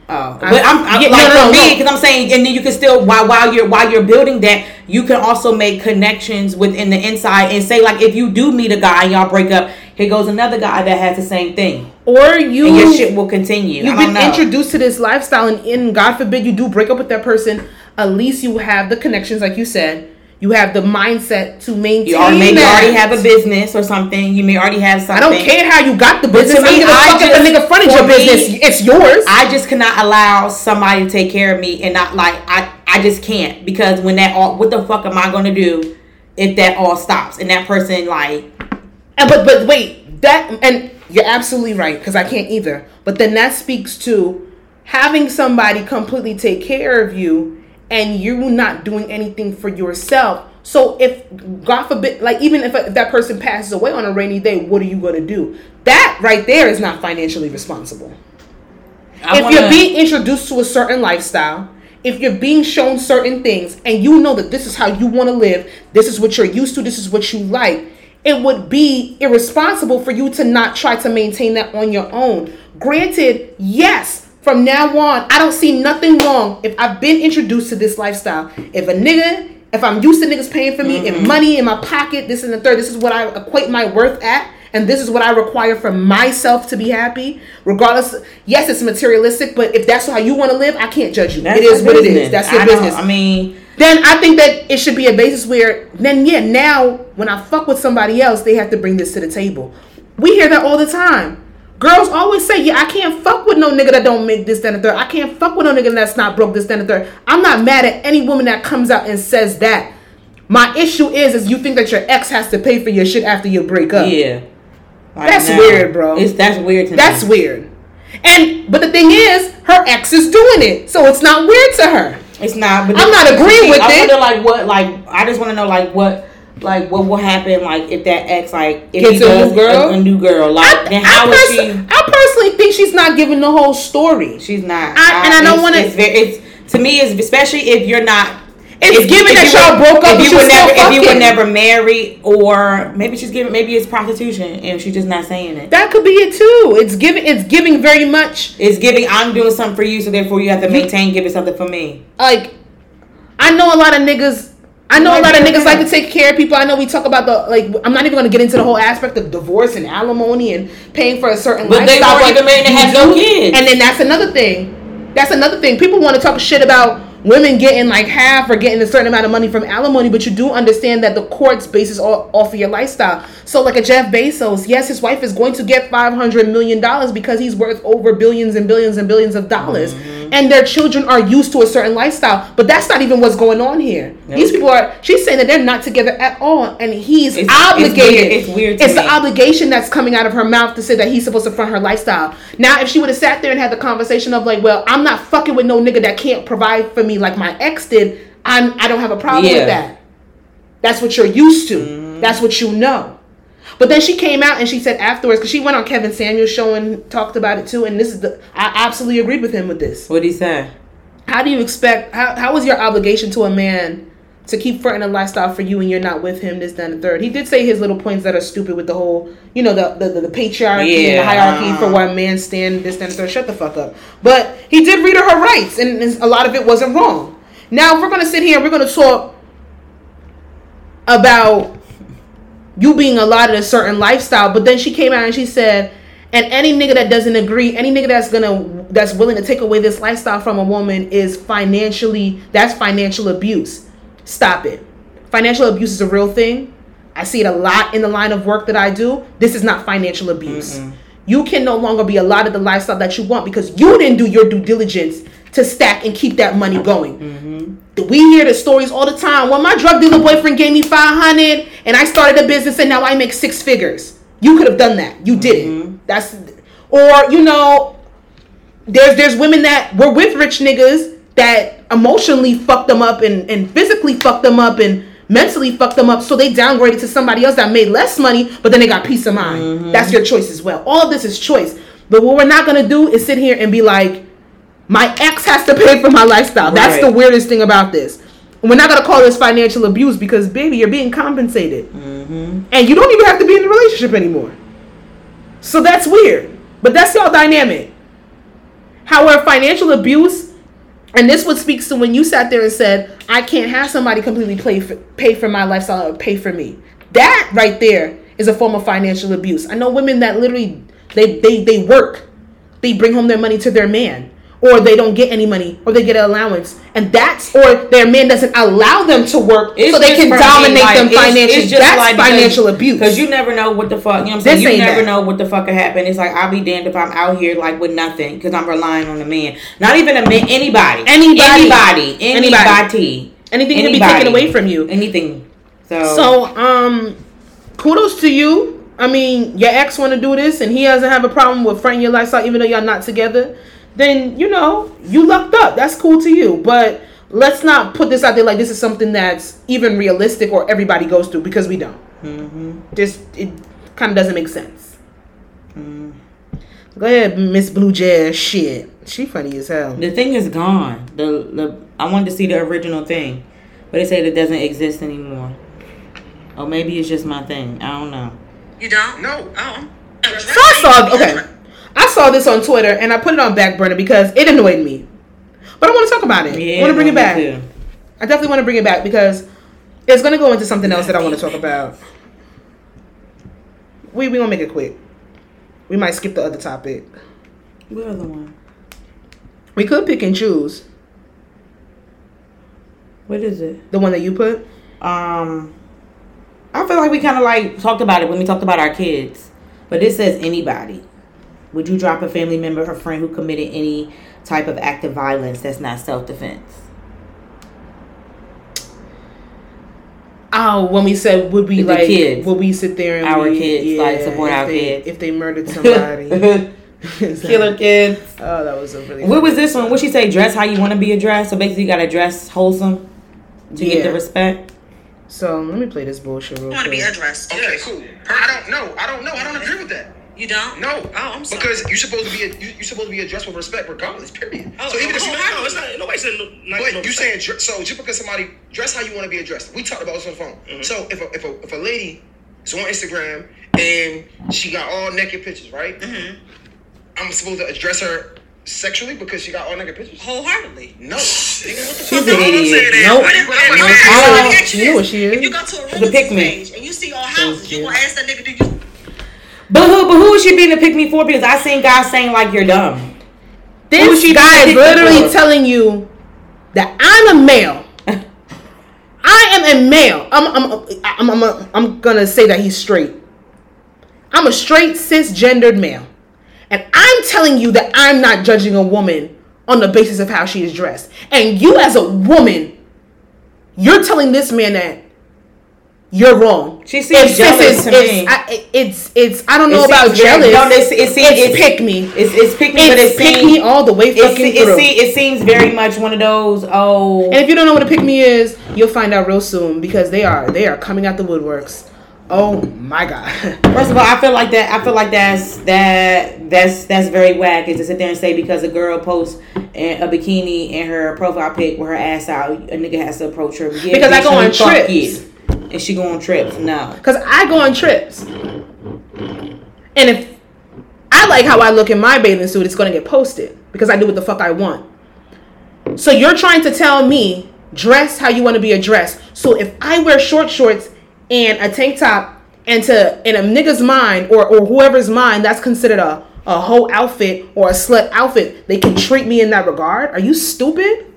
[0.09, 1.77] Oh, but I'm, I'm Yeah, like no, no, for me no.
[1.77, 4.65] because I'm saying, and then you can still while while you're while you're building that,
[4.87, 8.71] you can also make connections within the inside and say like if you do meet
[8.71, 11.91] a guy and y'all break up, here goes another guy that has the same thing,
[12.05, 13.83] Or you and your shit will continue.
[13.83, 14.25] You've been know.
[14.25, 17.67] introduced to this lifestyle, and in God forbid you do break up with that person,
[17.97, 20.09] at least you have the connections, like you said.
[20.39, 22.07] You have the mindset to maintain.
[22.07, 24.35] You already, maybe already have a business or something.
[24.35, 25.17] You may already have something.
[25.17, 26.59] I don't care how you got the But business.
[26.59, 28.07] to I me, don't give a I fuck if the just- nigga fronted for your
[28.07, 28.59] me, business.
[28.61, 29.25] It's yours.
[29.27, 32.71] I just cannot allow somebody to take care of me and not like I.
[32.89, 35.97] I just can't because when that all, what the fuck am I gonna do
[36.37, 38.45] if that all stops and that person like
[39.17, 42.85] And but but wait, that and you're absolutely right because I can't either.
[43.03, 44.49] But then that speaks to
[44.85, 50.49] having somebody completely take care of you and you're not doing anything for yourself.
[50.63, 51.23] So if
[51.63, 54.81] God forbid, like even if, if that person passes away on a rainy day, what
[54.81, 55.57] are you going to do?
[55.85, 58.11] That right there is not financially responsible.
[59.23, 61.69] I if wanna- you're being introduced to a certain lifestyle,
[62.03, 65.29] if you're being shown certain things, and you know that this is how you want
[65.29, 67.85] to live, this is what you're used to, this is what you like,
[68.23, 72.53] it would be irresponsible for you to not try to maintain that on your own.
[72.77, 77.75] Granted, yes, from now on, I don't see nothing wrong if I've been introduced to
[77.75, 78.49] this lifestyle.
[78.71, 81.27] If a nigga, if I'm used to niggas paying for me, if mm-hmm.
[81.27, 84.23] money in my pocket, this and the third, this is what I equate my worth
[84.23, 87.41] at and this is what I require from myself to be happy.
[87.65, 91.35] Regardless, yes, it's materialistic, but if that's how you want to live, I can't judge
[91.35, 91.41] you.
[91.41, 92.31] That's it is what it is.
[92.31, 92.93] That's your I business.
[92.93, 96.99] I mean, then I think that it should be a basis where then yeah, now
[97.17, 99.73] when I fuck with somebody else, they have to bring this to the table.
[100.17, 101.43] We hear that all the time.
[101.79, 104.73] Girls always say, "Yeah, I can't fuck with no nigga that don't make this, then
[104.73, 104.95] and third.
[104.95, 107.63] I can't fuck with no nigga that's not broke this, then and third." I'm not
[107.63, 109.93] mad at any woman that comes out and says that.
[110.49, 113.25] My issue is, is you think that your ex has to pay for your shit
[113.25, 114.09] after you break up.
[114.09, 114.39] yeah,
[115.13, 116.15] That's now, weird, bro.
[116.17, 117.29] It's that's weird to That's me.
[117.29, 117.69] weird.
[118.23, 121.87] And but the thing is, her ex is doing it, so it's not weird to
[121.89, 122.19] her.
[122.39, 122.87] It's not.
[122.87, 123.99] But I'm not agreeing with I it.
[124.07, 126.26] wonder like what like I just want to know like what
[126.61, 129.89] like what will happen like if that ex like if Gets he a new girl?
[129.89, 131.85] a, a new girl like then how I, is perso- she?
[131.89, 134.39] I personally think she's not giving the whole story.
[134.39, 134.97] She's not.
[134.97, 136.99] I- and I don't wanna- It's, very- it's to me.
[136.99, 138.43] It's especially if you're not.
[138.79, 141.01] It's if- given if that y'all broke up, If you you were never, if you
[141.13, 145.57] were never married, or maybe she's giving, maybe it's prostitution, and she's just not saying
[145.57, 145.71] it.
[145.71, 146.77] That could be it too.
[146.79, 147.25] It's giving.
[147.25, 149.07] It's giving very much It's giving.
[149.09, 152.03] I'm doing something for you, so therefore you have to maintain giving something for me.
[152.19, 152.53] like.
[153.39, 154.51] I know a lot of niggas.
[154.89, 156.55] I know a lot of niggas like to take care of people.
[156.55, 157.65] I know we talk about the like.
[157.83, 160.69] I'm not even going to get into the whole aspect of divorce and alimony and
[160.93, 161.81] paying for a certain life.
[161.81, 162.15] But they lifestyle.
[162.21, 163.57] weren't even married and had no kids.
[163.57, 165.13] And then that's another thing.
[165.13, 165.77] That's another thing.
[165.77, 169.25] People want to talk shit about women getting like half or getting a certain amount
[169.25, 172.59] of money from alimony, but you do understand that the courts bases all off of
[172.59, 173.25] your lifestyle.
[173.45, 176.79] So like a Jeff Bezos, yes, his wife is going to get five hundred million
[176.81, 180.33] dollars because he's worth over billions and billions and billions of dollars, Mm-hmm.
[180.33, 182.51] and their children are used to a certain lifestyle.
[182.57, 184.13] But that's not even what's going on here.
[184.27, 184.93] These people are.
[185.01, 187.97] She's saying that they're not together at all, and he's It's- it's obligated.
[187.97, 188.31] weird.
[188.31, 191.23] It's weird It's the obligation that's coming out of her mouth to say that he's
[191.23, 192.33] supposed to front her lifestyle.
[192.57, 195.03] Now, if she would have sat there and had the conversation of like, well, I'm
[195.03, 198.79] not fucking with no nigga that can't provide for me like my ex did, I'm
[198.79, 199.59] I don't have a problem Yeah.
[199.59, 200.01] with that.
[200.81, 201.77] That's what you're used to.
[201.79, 202.21] Mm-hmm.
[202.21, 203.17] That's what you know.
[203.79, 206.49] But then she came out and she said afterwards, because she went on Kevin Samuels'
[206.51, 207.85] show and talked about it too.
[207.85, 210.07] And this is the I absolutely agreed with him with this.
[210.09, 210.69] What would he say?
[211.27, 212.13] How do you expect?
[212.15, 214.09] How how is your obligation to a man
[214.47, 216.59] to keep fronting a lifestyle for you and you're not with him?
[216.59, 217.21] This, that, and the third.
[217.21, 219.95] He did say his little points that are stupid with the whole, you know, the
[219.99, 221.23] the, the, the patriarchy and the Yeah.
[221.25, 222.83] hierarchy for where men stand.
[222.85, 223.29] This, that, and the third.
[223.31, 223.95] Shut the fuck up.
[224.23, 227.39] But he did read her her rights, and, a lot of it wasn't wrong.
[227.71, 229.35] Now we're gonna sit here, and we're gonna talk
[231.07, 231.77] about
[232.79, 235.91] you being allotted a certain lifestyle, but then she came out and she said,
[236.33, 239.79] and any nigga that doesn't agree, any nigga that's gonna that's willing to take away
[239.79, 243.89] this lifestyle from a woman is financially that's financial abuse.
[244.25, 244.85] Stop it.
[245.31, 246.73] Financial abuse is a real thing.
[247.15, 249.25] I see it a lot in the line of work that I do.
[249.39, 250.79] This is not financial abuse.
[251.27, 253.97] You can no longer be a lot of the lifestyle that you want because you
[253.99, 255.21] didn't do your due diligence
[255.51, 257.19] to stack and keep that money going.
[257.19, 258.07] Mm-hmm.
[258.07, 259.49] We hear the stories all the time.
[259.49, 263.03] Well, my drug dealer boyfriend gave me 500 and I started a business and now
[263.03, 264.19] I make six figures.
[264.39, 265.27] You could have done that.
[265.27, 265.81] You didn't.
[265.81, 265.97] Mm-hmm.
[266.05, 266.35] That's
[266.89, 267.99] or you know
[268.87, 273.69] there's there's women that were with rich niggas that emotionally fucked them up and, and
[273.71, 277.55] physically fucked them up and mentally fucked them up so they downgraded to somebody else
[277.55, 279.61] that made less money but then they got peace of mind.
[279.61, 279.91] Mm-hmm.
[279.91, 280.83] That's your choice as well.
[280.85, 281.77] All of this is choice.
[282.09, 284.23] But what we're not going to do is sit here and be like
[284.87, 286.71] my ex has to pay for my lifestyle.
[286.71, 288.23] That's the weirdest thing about this.
[288.61, 291.91] We're not going to call this financial abuse because baby you're being compensated.
[291.91, 292.63] Mm-hmm.
[292.71, 294.55] And you don't even have to be in a relationship anymore.
[295.61, 296.57] So that's weird.
[296.81, 297.91] But that's y'all dynamic.
[299.05, 300.46] However, financial abuse,
[301.17, 304.21] and this what speaks to when you sat there and said, "I can't have somebody
[304.21, 306.77] completely pay for, pay for my lifestyle or pay for me."
[307.13, 309.67] That right there is a form of financial abuse.
[309.69, 310.83] I know women that literally
[311.15, 312.29] they they they work,
[312.81, 314.29] they bring home their money to their man,
[314.59, 318.09] or they don't get any money, or they get an allowance, and that's or their
[318.09, 321.67] man doesn't allow them to work so they can dominate them financially.
[321.67, 322.97] that's financial abuse.
[322.99, 324.19] Because you never know what the fuck.
[324.19, 324.63] You know what I'm saying?
[324.63, 325.05] This You never that.
[325.05, 326.05] know what the fuck could happen.
[326.05, 329.07] It's like I'll be damned if I'm out here like with nothing because I'm relying
[329.07, 329.57] on a man.
[329.79, 330.47] Not even a man.
[330.49, 331.03] Anybody.
[331.05, 331.41] Anybody.
[331.41, 332.17] Anybody.
[332.19, 332.21] Anybody.
[332.21, 333.33] Anybody.
[333.51, 334.87] Anything can be taken away from you.
[334.87, 335.49] Anything.
[335.87, 336.15] So.
[336.15, 337.15] So, um,
[337.77, 338.73] kudos to you.
[338.99, 341.81] I mean, your ex want to do this, and he doesn't have a problem with
[341.81, 343.55] fronting your lifestyle, even though y'all not together.
[343.97, 345.75] Then you know you lucked up.
[345.75, 346.61] That's cool to you.
[346.63, 350.69] But let's not put this out there like this is something that's even realistic or
[350.69, 351.97] everybody goes through because we don't.
[352.23, 352.95] Mm-hmm.
[352.95, 353.51] Just it
[353.95, 354.97] kind of doesn't make sense.
[355.73, 356.13] Mm.
[356.97, 358.35] Go ahead, Miss Blue Jazz.
[358.35, 359.95] Shit, she funny as hell.
[359.95, 361.05] The thing is gone.
[361.15, 363.43] The the I wanted to see the original thing,
[363.91, 365.55] but they said it doesn't exist anymore.
[366.55, 367.81] Or maybe it's just my thing.
[367.81, 368.31] I don't know.
[368.79, 369.21] You don't?
[369.21, 369.53] No.
[369.57, 369.89] Oh.
[370.23, 371.56] So I saw okay.
[371.99, 374.85] I saw this on Twitter and I put it on back burner because it annoyed
[374.85, 375.07] me.
[375.79, 376.53] But I want to talk about it.
[376.53, 377.35] I want to bring it back.
[377.37, 377.59] too.
[378.19, 379.47] I definitely want to bring it back because
[380.07, 381.97] it's gonna go into something else that I want to talk about.
[384.13, 384.95] We we gonna make it quick.
[385.89, 387.05] We might skip the other topic.
[387.89, 388.53] What other one?
[389.75, 390.85] We could pick and choose
[393.27, 393.91] What is it?
[393.91, 394.65] the one that you put.
[395.01, 395.73] Um,
[396.73, 398.93] I feel like we kind of like talked about it when we talked about our
[398.93, 399.51] kids,
[399.89, 401.03] but this says anybody.
[401.73, 404.13] Would you drop a family member or friend who committed any
[404.45, 406.81] type of act of violence that's not self defense?
[410.53, 412.45] Oh, when we said would we The like kids.
[412.47, 415.07] would we sit there and Our we- kids, like, support if our they, kids.
[415.07, 416.29] if they murdered somebody.
[417.19, 418.19] Killer kids.
[418.39, 419.25] Oh, that was a really.
[419.25, 419.89] What was this one?
[419.89, 420.29] What she say?
[420.31, 421.49] Dress how you want to be addressed.
[421.49, 423.07] So basically, you gotta dress wholesome
[423.75, 424.71] to get the respect.
[425.27, 427.53] So let me play this bullshit real I want to be addressed.
[427.53, 428.01] Okay, cool.
[428.29, 428.95] I don't know.
[428.97, 429.31] I don't know.
[429.33, 430.07] I don't agree with that.
[430.37, 430.79] You don't?
[430.79, 431.01] No.
[431.03, 431.59] Oh, I'm sorry.
[431.61, 434.29] Because you're supposed to be you, you're supposed to be addressed with respect regardless.
[434.31, 434.71] Period.
[434.79, 435.99] Oh, so even if oh, somebody, oh, no, it's not.
[435.99, 436.45] Nobody said no.
[436.65, 439.29] Not But no you saying dr- so just because somebody dress how you want to
[439.29, 439.73] be addressed.
[439.73, 440.55] We talked about this on the phone.
[440.67, 440.81] Mm-hmm.
[440.83, 442.21] So if a, if a if a lady
[442.65, 443.47] is on Instagram
[443.79, 445.99] and she got all naked pictures, right?
[445.99, 446.37] Mm-hmm.
[447.17, 448.35] I'm supposed to address her
[448.65, 450.21] sexually because she got all naked pictures.
[450.21, 450.95] Wholeheartedly.
[450.99, 451.17] No.
[451.17, 451.79] She's
[452.11, 452.93] an idiot.
[453.05, 453.21] Nope.
[453.23, 453.79] What if, what if, Nope.
[453.79, 455.33] let me Oh, ask you know what she is.
[455.37, 456.37] If you go to a The real pick me.
[456.37, 458.76] page and you see all houses, you gonna ask that nigga, do you?
[459.69, 460.07] But who?
[460.07, 461.25] But who is she being to pick me for?
[461.25, 463.15] Because I seen guys saying like you're dumb.
[463.89, 466.09] This she guy is literally telling you
[466.73, 467.85] that I'm a male.
[469.23, 470.27] I am a male.
[470.31, 473.13] I'm I'm I'm I'm, I'm, I'm gonna say that he's straight.
[474.31, 476.05] I'm a straight cisgendered male,
[476.69, 479.37] and I'm telling you that I'm not judging a woman
[479.67, 481.11] on the basis of how she is dressed.
[481.31, 482.77] And you, as a woman,
[483.75, 485.03] you're telling this man that
[486.09, 486.83] you're wrong.
[486.85, 488.27] She seems It's- jealous it's, to it's, me.
[488.29, 490.53] I, it's it's I don't It know about seems very- jealous.
[490.53, 492.05] no, it's- it seems- it's, it's- pick me.
[492.15, 494.63] It's it's pick me, but It's it pick seems me all the way fucking it,
[494.63, 494.77] through.
[494.77, 496.65] see, it seems very much one of those.
[496.71, 499.41] Oh, And if you don't know what a pick me is, you'll find out real
[499.41, 501.89] soon because they are they are coming out the woodworks.
[502.29, 503.29] Oh my god.
[503.73, 504.69] First of all, I feel like that.
[504.71, 507.67] I feel like that's that that's that's very whack.
[507.67, 509.39] Is to sit there and say because a girl posts
[509.75, 513.57] a bikini in her profile pic with her ass out, a nigga has to approach
[513.59, 513.71] her.
[513.77, 514.89] Yeah, Because I go on trips.
[514.89, 515.33] you.
[515.49, 516.57] And she go on trips.
[516.57, 518.23] No, Cause I go on trips.
[518.23, 520.37] And if
[521.11, 523.97] I like how I look in my bathing suit, it's gonna get posted because I
[523.97, 524.85] do what the fuck I want.
[525.95, 529.19] So you're trying to tell me dress how you want to be addressed.
[529.33, 530.89] So if I wear short shorts
[531.29, 535.59] and a tank top and to in a nigga's mind or, or whoever's mind that's
[535.59, 539.65] considered a, a whole outfit or a slut outfit, they can treat me in that
[539.67, 540.11] regard.
[540.11, 541.13] Are you stupid?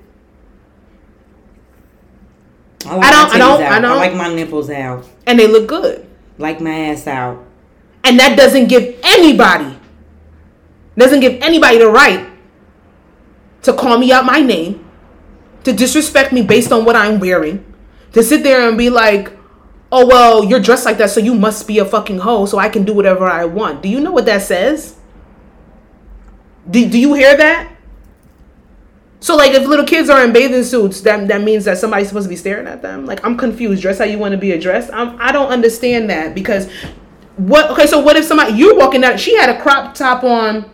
[2.85, 5.05] I, like I don't- I don't- titties I don't- like my nipples out.
[5.27, 6.05] And they look good.
[6.37, 7.43] Like my ass out.
[8.03, 9.77] And that doesn't give anybody,
[10.97, 12.25] doesn't give anybody the right
[13.61, 14.83] to call me out my name,
[15.63, 17.63] to disrespect me based on what I'm wearing,
[18.13, 19.31] to sit there and be like,
[19.91, 22.69] oh, well, you're dressed like that, so you must be a fucking hoe, so I
[22.69, 23.83] can do whatever I want.
[23.83, 24.95] Do you know what that says?
[26.69, 27.69] Do, do you hear that?
[29.21, 32.25] So like if little kids are in bathing suits, that that means that somebody's supposed
[32.25, 33.05] to be staring at them.
[33.05, 33.81] Like I'm confused.
[33.81, 34.91] Dress how you want to be addressed.
[34.91, 36.69] I'm I don't understand that because
[37.37, 40.69] what okay, so what if somebody you're walking out she had a crop top on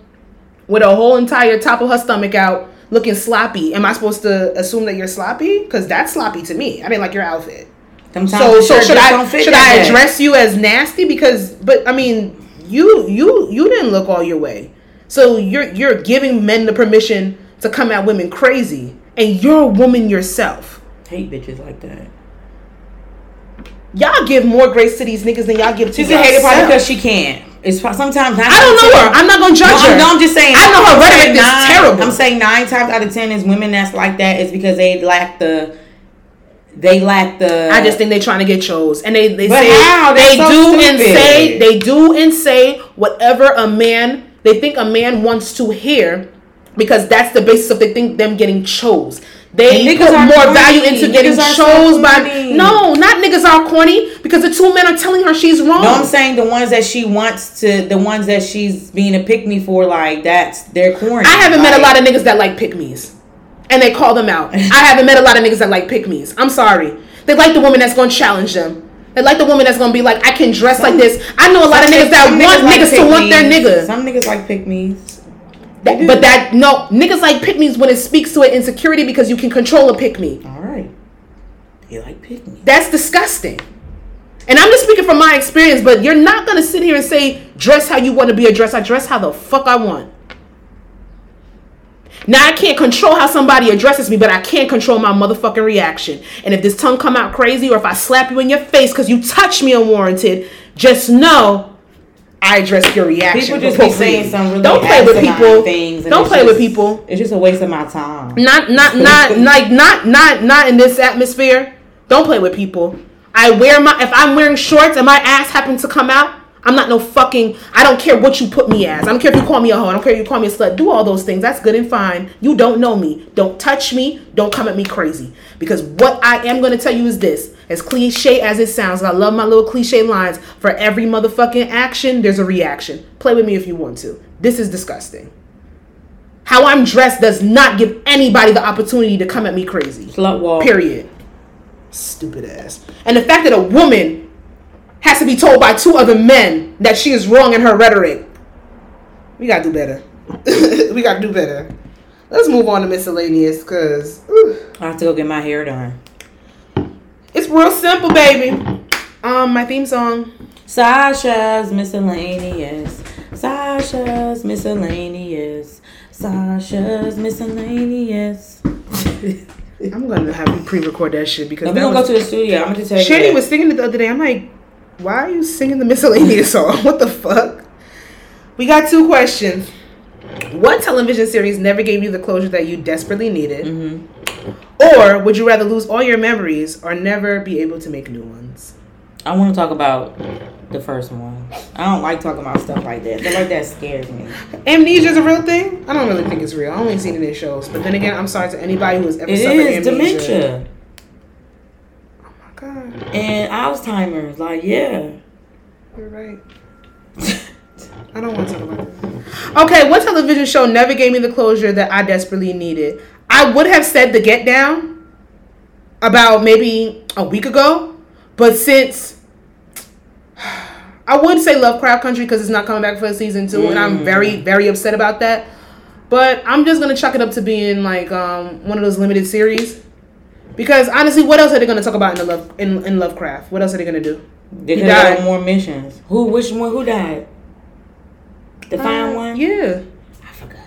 [0.68, 3.74] with a whole entire top of her stomach out looking sloppy.
[3.74, 5.64] Am I supposed to assume that you're sloppy?
[5.64, 6.82] Because that's sloppy to me.
[6.82, 7.68] I didn't like your outfit.
[8.14, 11.06] Sometimes So so should I should I address you as nasty?
[11.06, 14.72] Because but I mean you you you didn't look all your way.
[15.10, 18.96] So you're you're giving men the permission to come at women crazy.
[19.16, 20.82] And you're a woman yourself.
[21.08, 22.08] Hate bitches like that.
[23.94, 26.66] Y'all give more grace to these niggas than y'all give to She's a hater probably
[26.66, 27.44] because she can't.
[27.64, 29.10] It's sometimes I don't know her.
[29.14, 29.98] I'm not gonna judge no, her.
[29.98, 30.54] No, I'm just saying.
[30.56, 32.04] I know her I'm rhetoric is nine- terrible.
[32.04, 35.04] I'm saying nine times out of ten is women that's like that is because they
[35.04, 35.78] lack the.
[36.76, 37.72] They lack the.
[37.72, 40.14] I just think they're trying to get chose, and they they say how?
[40.14, 44.86] They so do and say they do and say whatever a man they think a
[44.86, 46.32] man wants to hear,
[46.78, 49.22] because that's the basis of they think them getting chose.
[49.54, 50.54] They And put more corny.
[50.54, 54.86] value into getting Niggas chose by no, not niggas are corny because the two men
[54.86, 55.82] are telling her she's wrong.
[55.84, 59.24] No, I'm saying the ones that she wants to, the ones that she's being a
[59.24, 61.26] pick me for, like that's they're corny.
[61.26, 63.16] I haven't met a lot of niggas that like pick me's.
[63.70, 64.54] And they call them out.
[64.54, 66.36] I haven't met a lot of niggas that like pick me's.
[66.38, 66.96] I'm sorry.
[67.26, 68.88] They like the woman that's gonna challenge them.
[69.16, 71.26] They like the woman that's gonna be like, I can dress like this.
[71.38, 73.66] I know a lot of niggas that some want like niggas to want their pick-me's.
[73.66, 73.86] nigga.
[73.88, 75.17] Some niggas like pick me's.
[75.88, 79.30] That- but that no niggas like pick me's when it speaks to an insecurity because
[79.30, 80.42] you can control a pick me.
[80.46, 80.90] All right,
[81.90, 82.62] they like pick me.
[82.66, 83.60] That's disgusting.
[84.50, 87.44] And I'm just speaking from my experience, but you're not gonna sit here and say
[87.58, 88.74] dress how you want to be addressed.
[88.74, 90.14] I dress how the fuck I want.
[92.26, 96.22] Now I can't control how somebody addresses me, but I can't control my motherfucking reaction.
[96.44, 98.92] And if this tongue come out crazy, or if I slap you in your face
[98.92, 101.77] because you touch me unwarranted, just know
[102.42, 103.42] I address your reaction.
[103.42, 105.64] People just be saying some really Don't play with people.
[105.64, 106.06] things.
[106.06, 107.04] Don't play with people.
[107.08, 108.36] It's just a waste of my time.
[108.36, 111.76] Not not not like not not not in this atmosphere.
[112.08, 112.98] Don't play with people.
[113.34, 116.37] I wear my if I'm wearing shorts and my ass happens to come out,
[116.68, 119.04] I'm not no fucking I don't care what you put me as.
[119.04, 119.88] I don't care if you call me a hoe.
[119.88, 120.76] I don't care if you call me a slut.
[120.76, 121.42] Do all those things.
[121.42, 122.30] That's good and fine.
[122.42, 123.26] You don't know me.
[123.36, 124.22] Don't touch me.
[124.36, 125.34] Don't come at me crazy.
[125.60, 127.56] Because what I am gonna tell you is this.
[127.70, 130.40] As cliche as it sounds, I love my little cliche lines.
[130.60, 133.06] For every motherfucking action, there's a reaction.
[133.20, 134.22] Play with me if you want to.
[134.42, 135.32] This is disgusting.
[136.44, 140.08] How I'm dressed does not give anybody the opportunity to come at me crazy.
[140.08, 140.64] Slut walk.
[140.64, 141.10] Period.
[141.92, 142.86] Stupid ass.
[143.06, 144.27] And the fact that a woman
[145.08, 148.28] has to be told by two other men that she is wrong in her rhetoric.
[149.40, 150.04] We gotta do better.
[150.94, 151.74] we gotta do better.
[152.30, 154.22] Let's move on to miscellaneous because
[154.80, 156.00] I have to go get my hair done.
[157.34, 158.84] it's real simple, baby.
[159.24, 160.34] Um, my theme song.
[160.66, 163.02] Sasha's miscellaneous.
[163.34, 165.82] Sasha's miscellaneous.
[166.12, 168.62] Sasha's miscellaneous.
[168.66, 172.64] I'm gonna have you pre-record that shit because We're gonna was, go to the studio.
[172.64, 173.04] I'm gonna tell you.
[173.04, 174.10] Shady was singing it the other day.
[174.10, 174.50] I'm like,
[175.00, 176.78] why are you singing the miscellaneous song?
[176.84, 177.64] What the fuck?
[178.58, 179.70] We got two questions.
[180.52, 183.66] What television series never gave you the closure that you desperately needed?
[183.66, 184.52] Mm-hmm.
[184.82, 188.24] Or would you rather lose all your memories or never be able to make new
[188.24, 188.74] ones?
[189.26, 190.18] I want to talk about
[190.72, 191.48] the first one.
[191.76, 193.20] I don't like talking about stuff like that.
[193.20, 194.28] Stuff like that scares me.
[194.66, 195.88] Amnesia is a real thing?
[195.90, 196.72] I don't really think it's real.
[196.72, 197.68] I only seen it in shows.
[197.68, 199.92] But then again, I'm sorry to anybody who has ever It suffered is amnesia.
[199.92, 200.68] dementia
[202.58, 204.40] god, and Alzheimer's.
[204.40, 205.12] Like, yeah.
[205.96, 206.40] you're right.
[208.14, 209.64] I don't want to talk about that.
[209.64, 213.02] Okay, what television show never gave me the closure that I desperately needed?
[213.30, 215.08] I would have said The Get Down
[216.02, 217.96] about maybe a week ago,
[218.36, 219.20] but since
[221.08, 223.80] I would say Lovecraft Country because it's not coming back for a season two, and
[223.80, 225.46] I'm very, very upset about that.
[226.10, 229.28] But I'm just gonna chuck it up to being like um, one of those limited
[229.28, 229.82] series.
[230.58, 233.52] Because honestly, what else are they gonna talk about in the love in, in Lovecraft?
[233.52, 234.20] What else are they gonna do?
[234.52, 236.02] They He could have more missions.
[236.10, 236.26] Who?
[236.26, 236.72] Which one?
[236.72, 237.28] Who died?
[238.70, 239.36] The fine Uh, one.
[239.38, 239.82] Yeah.
[240.24, 240.58] I forgot.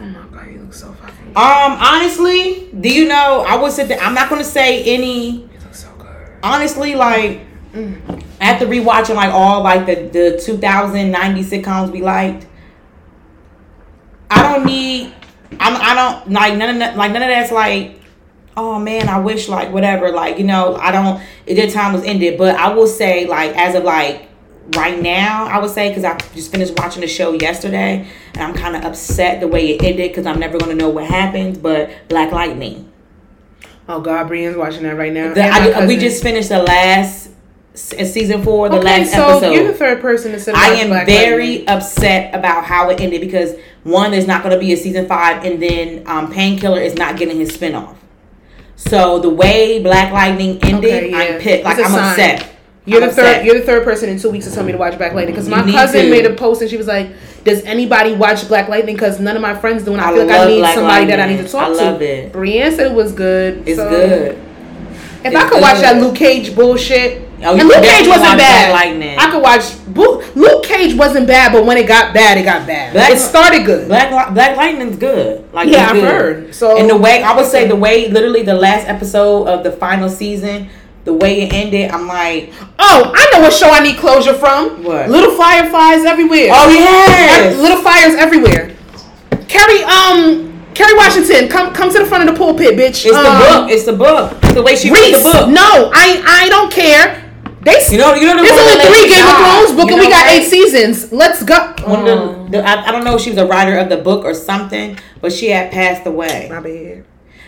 [0.00, 1.28] Oh my god, you look so fucking.
[1.28, 3.44] Um, honestly, do you know?
[3.48, 3.98] I would sit there.
[4.00, 5.30] I'm not gonna say any.
[5.30, 6.06] You look so good.
[6.42, 7.40] Honestly, like
[8.40, 9.94] after rewatching like all like the
[10.36, 12.46] the 2090 sitcoms we liked,
[14.30, 15.14] I don't need.
[15.58, 15.76] I'm.
[15.80, 16.96] I don't like none of that.
[16.96, 18.00] Like none of that's like.
[18.56, 20.10] Oh man, I wish like whatever.
[20.10, 21.20] Like you know, I don't.
[21.46, 24.28] Their time was ended, but I will say like as of like
[24.76, 28.54] right now, I would say because I just finished watching the show yesterday, and I'm
[28.54, 31.62] kind of upset the way it ended because I'm never gonna know what happened.
[31.62, 32.90] But Black Lightning.
[33.88, 35.34] Oh god, Brian's watching that right now.
[35.34, 37.30] The, I, we just finished the last
[37.74, 39.52] season four, the okay, last so episode.
[39.52, 41.68] you're the third person to say I am Black very Lightning.
[41.68, 45.44] upset about how it ended because one, there's not going to be a season five,
[45.44, 47.96] and then um, Painkiller is not getting his spinoff.
[48.76, 51.16] So the way Black Lightning ended, Okay, yeah.
[51.36, 51.64] I'm pissed.
[51.64, 52.10] Like I'm sign.
[52.10, 52.50] upset.
[52.86, 53.46] You're I'm the third.
[53.46, 55.48] You're the third person in two weeks to tell me to watch Black Lightning because
[55.48, 56.10] my cousin to.
[56.10, 57.08] made a post and she was like,
[57.44, 60.26] "Does anybody watch Black Lightning?" Because none of my friends do, and I, I feel
[60.26, 61.74] like I need Black somebody that I need to talk I to.
[61.76, 62.32] love it.
[62.32, 63.66] Brienne said it was good.
[63.66, 64.32] It's so good.
[64.36, 68.72] If It's I could watch that Luke Cage bullshit, Oh, and Luke Cage wasn't bad.
[68.72, 69.18] Lightning.
[69.18, 69.64] I could watch.
[70.34, 72.92] Luke Cage wasn't bad, but when it got bad, it got bad.
[72.94, 73.86] Black- it started good.
[73.88, 75.44] Black Black Lightning's good.
[75.52, 76.04] Like Yeah, I've good.
[76.04, 76.54] heard.
[76.54, 79.72] So- and the way I would say the way literally the last episode of the
[79.72, 80.68] final season
[81.04, 84.82] the way it ended, I'm like, Oh, I know what show I need closure from.
[84.82, 85.10] What?
[85.10, 86.48] Little fireflies everywhere.
[86.50, 88.70] oh yeah, Little fires everywhere.
[89.48, 93.04] Kerry, um, Kerry Washington, come come to the front of the pulpit, bitch.
[93.04, 93.70] It's the Um, book.
[93.70, 94.32] It's the book.
[94.42, 95.48] It's the way she read the book.
[95.50, 97.20] no, I I don't care.
[97.64, 99.36] They You know, you know the there's only three Game of.
[99.36, 100.34] Thrones book You and we got what?
[100.34, 101.12] eight seasons.
[101.12, 101.74] Let's go.
[101.84, 102.50] One of the, mm.
[102.50, 104.98] the, I, I don't know if she was a writer of the book or something,
[105.20, 106.48] but she had passed away.
[106.50, 107.04] My bad.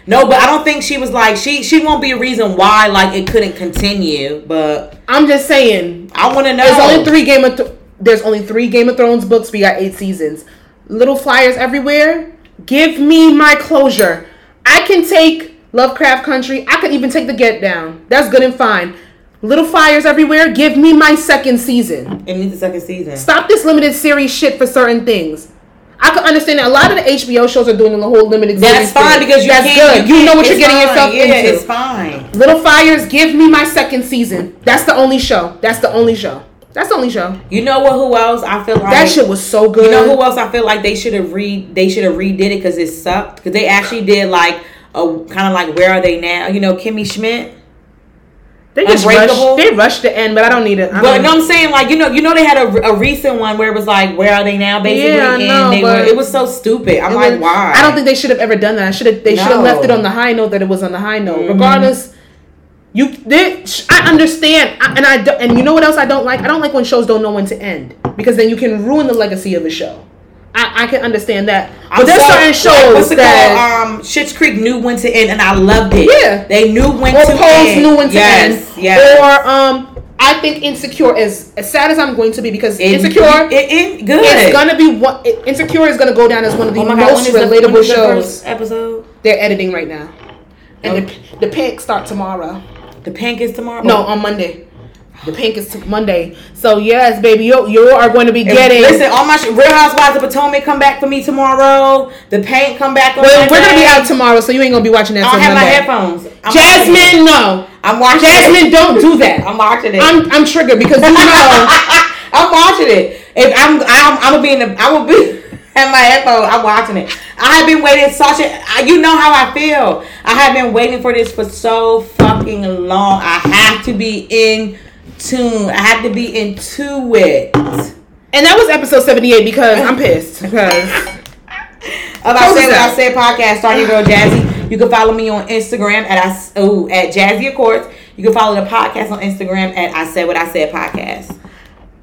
[0.08, 1.62] No, but I don't think she was like she.
[1.62, 4.40] She won't be a reason why like it couldn't continue.
[4.46, 6.12] But I'm just saying.
[6.14, 6.64] I want to know.
[6.64, 9.50] There's only three Game of Th- There's only three Game of Thrones books.
[9.52, 10.44] We got eight seasons.
[10.86, 12.32] Little flyers everywhere.
[12.64, 14.28] Give me my closure.
[14.64, 16.64] I can take Lovecraft Country.
[16.68, 18.06] I could even take the Get Down.
[18.08, 18.94] That's good and fine.
[19.46, 20.52] Little fires everywhere.
[20.52, 22.24] Give me my second season.
[22.26, 23.16] It needs a second season.
[23.16, 25.52] Stop this limited series shit for certain things.
[26.00, 28.58] I can understand that a lot of the HBO shows are doing the whole limited
[28.58, 28.92] That's series.
[28.92, 29.28] That's fine thing.
[29.28, 30.08] because you that's good.
[30.08, 30.88] You know what you're getting fine.
[30.88, 31.54] yourself yeah, into.
[31.54, 32.32] It's fine.
[32.32, 34.56] Little Fires, give me my second season.
[34.62, 35.56] That's the only show.
[35.60, 36.44] That's the only show.
[36.72, 37.40] That's the only show.
[37.48, 37.92] You know what?
[37.92, 38.42] Who else?
[38.42, 39.86] I feel like That shit was so good.
[39.86, 40.36] You know who else?
[40.36, 41.74] I feel like they should have read.
[41.74, 43.36] they should have redid it because it sucked.
[43.36, 44.62] Because they actually did like
[44.94, 46.48] a kind of like where are they now?
[46.48, 47.55] You know, Kimmy Schmidt.
[48.76, 49.56] They just rushed.
[49.56, 50.92] They rushed the end, but I don't need it.
[50.92, 53.40] I But no, I'm saying like you know, you know they had a, a recent
[53.40, 54.82] one where it was like, where are they now?
[54.82, 56.04] Basically, Yeah, and they were.
[56.04, 57.00] It was so stupid.
[57.00, 57.72] I'm like, was- why?
[57.74, 58.86] I don't think they should have ever done that.
[58.86, 59.24] I should have.
[59.24, 61.18] They should have left it on the high note that it was on the high
[61.20, 61.38] note.
[61.38, 61.52] Mm-hmm.
[61.54, 62.14] Regardless,
[62.92, 63.16] you.
[63.16, 66.40] They, I understand, I- and I do, and you know what else I don't like?
[66.40, 69.06] I don't like when shows don't know when to end because then you can ruin
[69.06, 70.04] the legacy of a show.
[70.58, 73.82] I, I can understand that, but I'm there's so- certain like, shows what's it that.
[73.84, 73.98] called?
[73.98, 76.08] Um, Schitt's Creek knew when to end, and I loved it.
[76.10, 76.44] Yeah.
[76.48, 77.28] they knew when to end.
[77.28, 77.82] or to Pose end.
[77.82, 78.82] knew when to yes, end.
[78.82, 82.80] Yes, Or um, I think Insecure is as sad as I'm going to be because
[82.80, 84.20] It- Insecure It, it, good.
[84.24, 85.20] it's gonna be one.
[85.26, 87.48] it- Insecure is gonna go down as one of the Oh God, most the- when
[87.50, 88.24] relatable the shows.
[88.40, 89.04] first episode.
[89.22, 90.08] They're editing right now,
[90.82, 91.18] and Okay.
[91.38, 92.62] the the pink start tomorrow.
[93.04, 93.82] The pink is tomorrow.
[93.82, 94.65] No, on Monday.
[95.24, 96.36] The pink is Monday.
[96.54, 98.82] So yes, baby, you you are going to be And getting.
[98.82, 102.12] Listen, all my sh- Real Housewives of Potomac come back for me tomorrow.
[102.30, 104.84] The paint come back on well, we're gonna be out tomorrow, so you ain't gonna
[104.84, 105.24] be watching that.
[105.26, 106.28] I don't have my headphones.
[106.44, 107.66] I'm Jasmine, no.
[107.82, 108.70] I'm watching Jasmine, it.
[108.72, 109.42] don't do that.
[109.46, 110.00] I'm watching it.
[110.02, 111.16] I'm I'm triggered because you know.
[112.32, 113.22] I'm watching it.
[113.34, 115.40] If I'm, I'm, I'm gonna be in the, I will be
[115.74, 116.46] have my headphones.
[116.52, 117.10] I'm watching it.
[117.38, 120.04] I have been waiting such a, I- you know how I feel.
[120.24, 123.20] I have been waiting for this for so fucking long.
[123.22, 124.78] I have to be in
[125.18, 125.70] tune.
[125.70, 127.54] I have to be into it.
[127.56, 130.72] and that was episode seventy eight because I'm pissed because
[132.24, 134.70] As I said, what I said podcast, starting your girl Jazzy.
[134.70, 136.28] You can follow me on Instagram at I
[136.92, 137.86] at Jazzy Accords.
[138.16, 141.38] You can follow the podcast on Instagram at I said what I said podcast.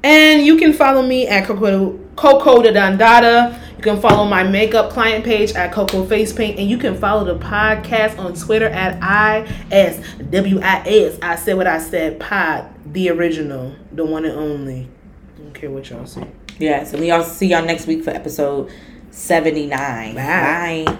[0.02, 3.60] And you can follow me at Coco Coco the Dandada.
[3.76, 7.24] You can follow my makeup client page at Coco Face Paint, and you can follow
[7.24, 10.00] the podcast on Twitter at I S
[10.30, 11.18] W I S.
[11.20, 12.18] I said what I said.
[12.18, 14.88] Pod the original, the one and only.
[15.36, 16.26] I don't care what y'all say.
[16.58, 18.70] Yes, and we all see y'all next week for episode
[19.10, 20.14] seventy nine.
[20.14, 20.84] Bye.
[20.86, 20.98] Bye.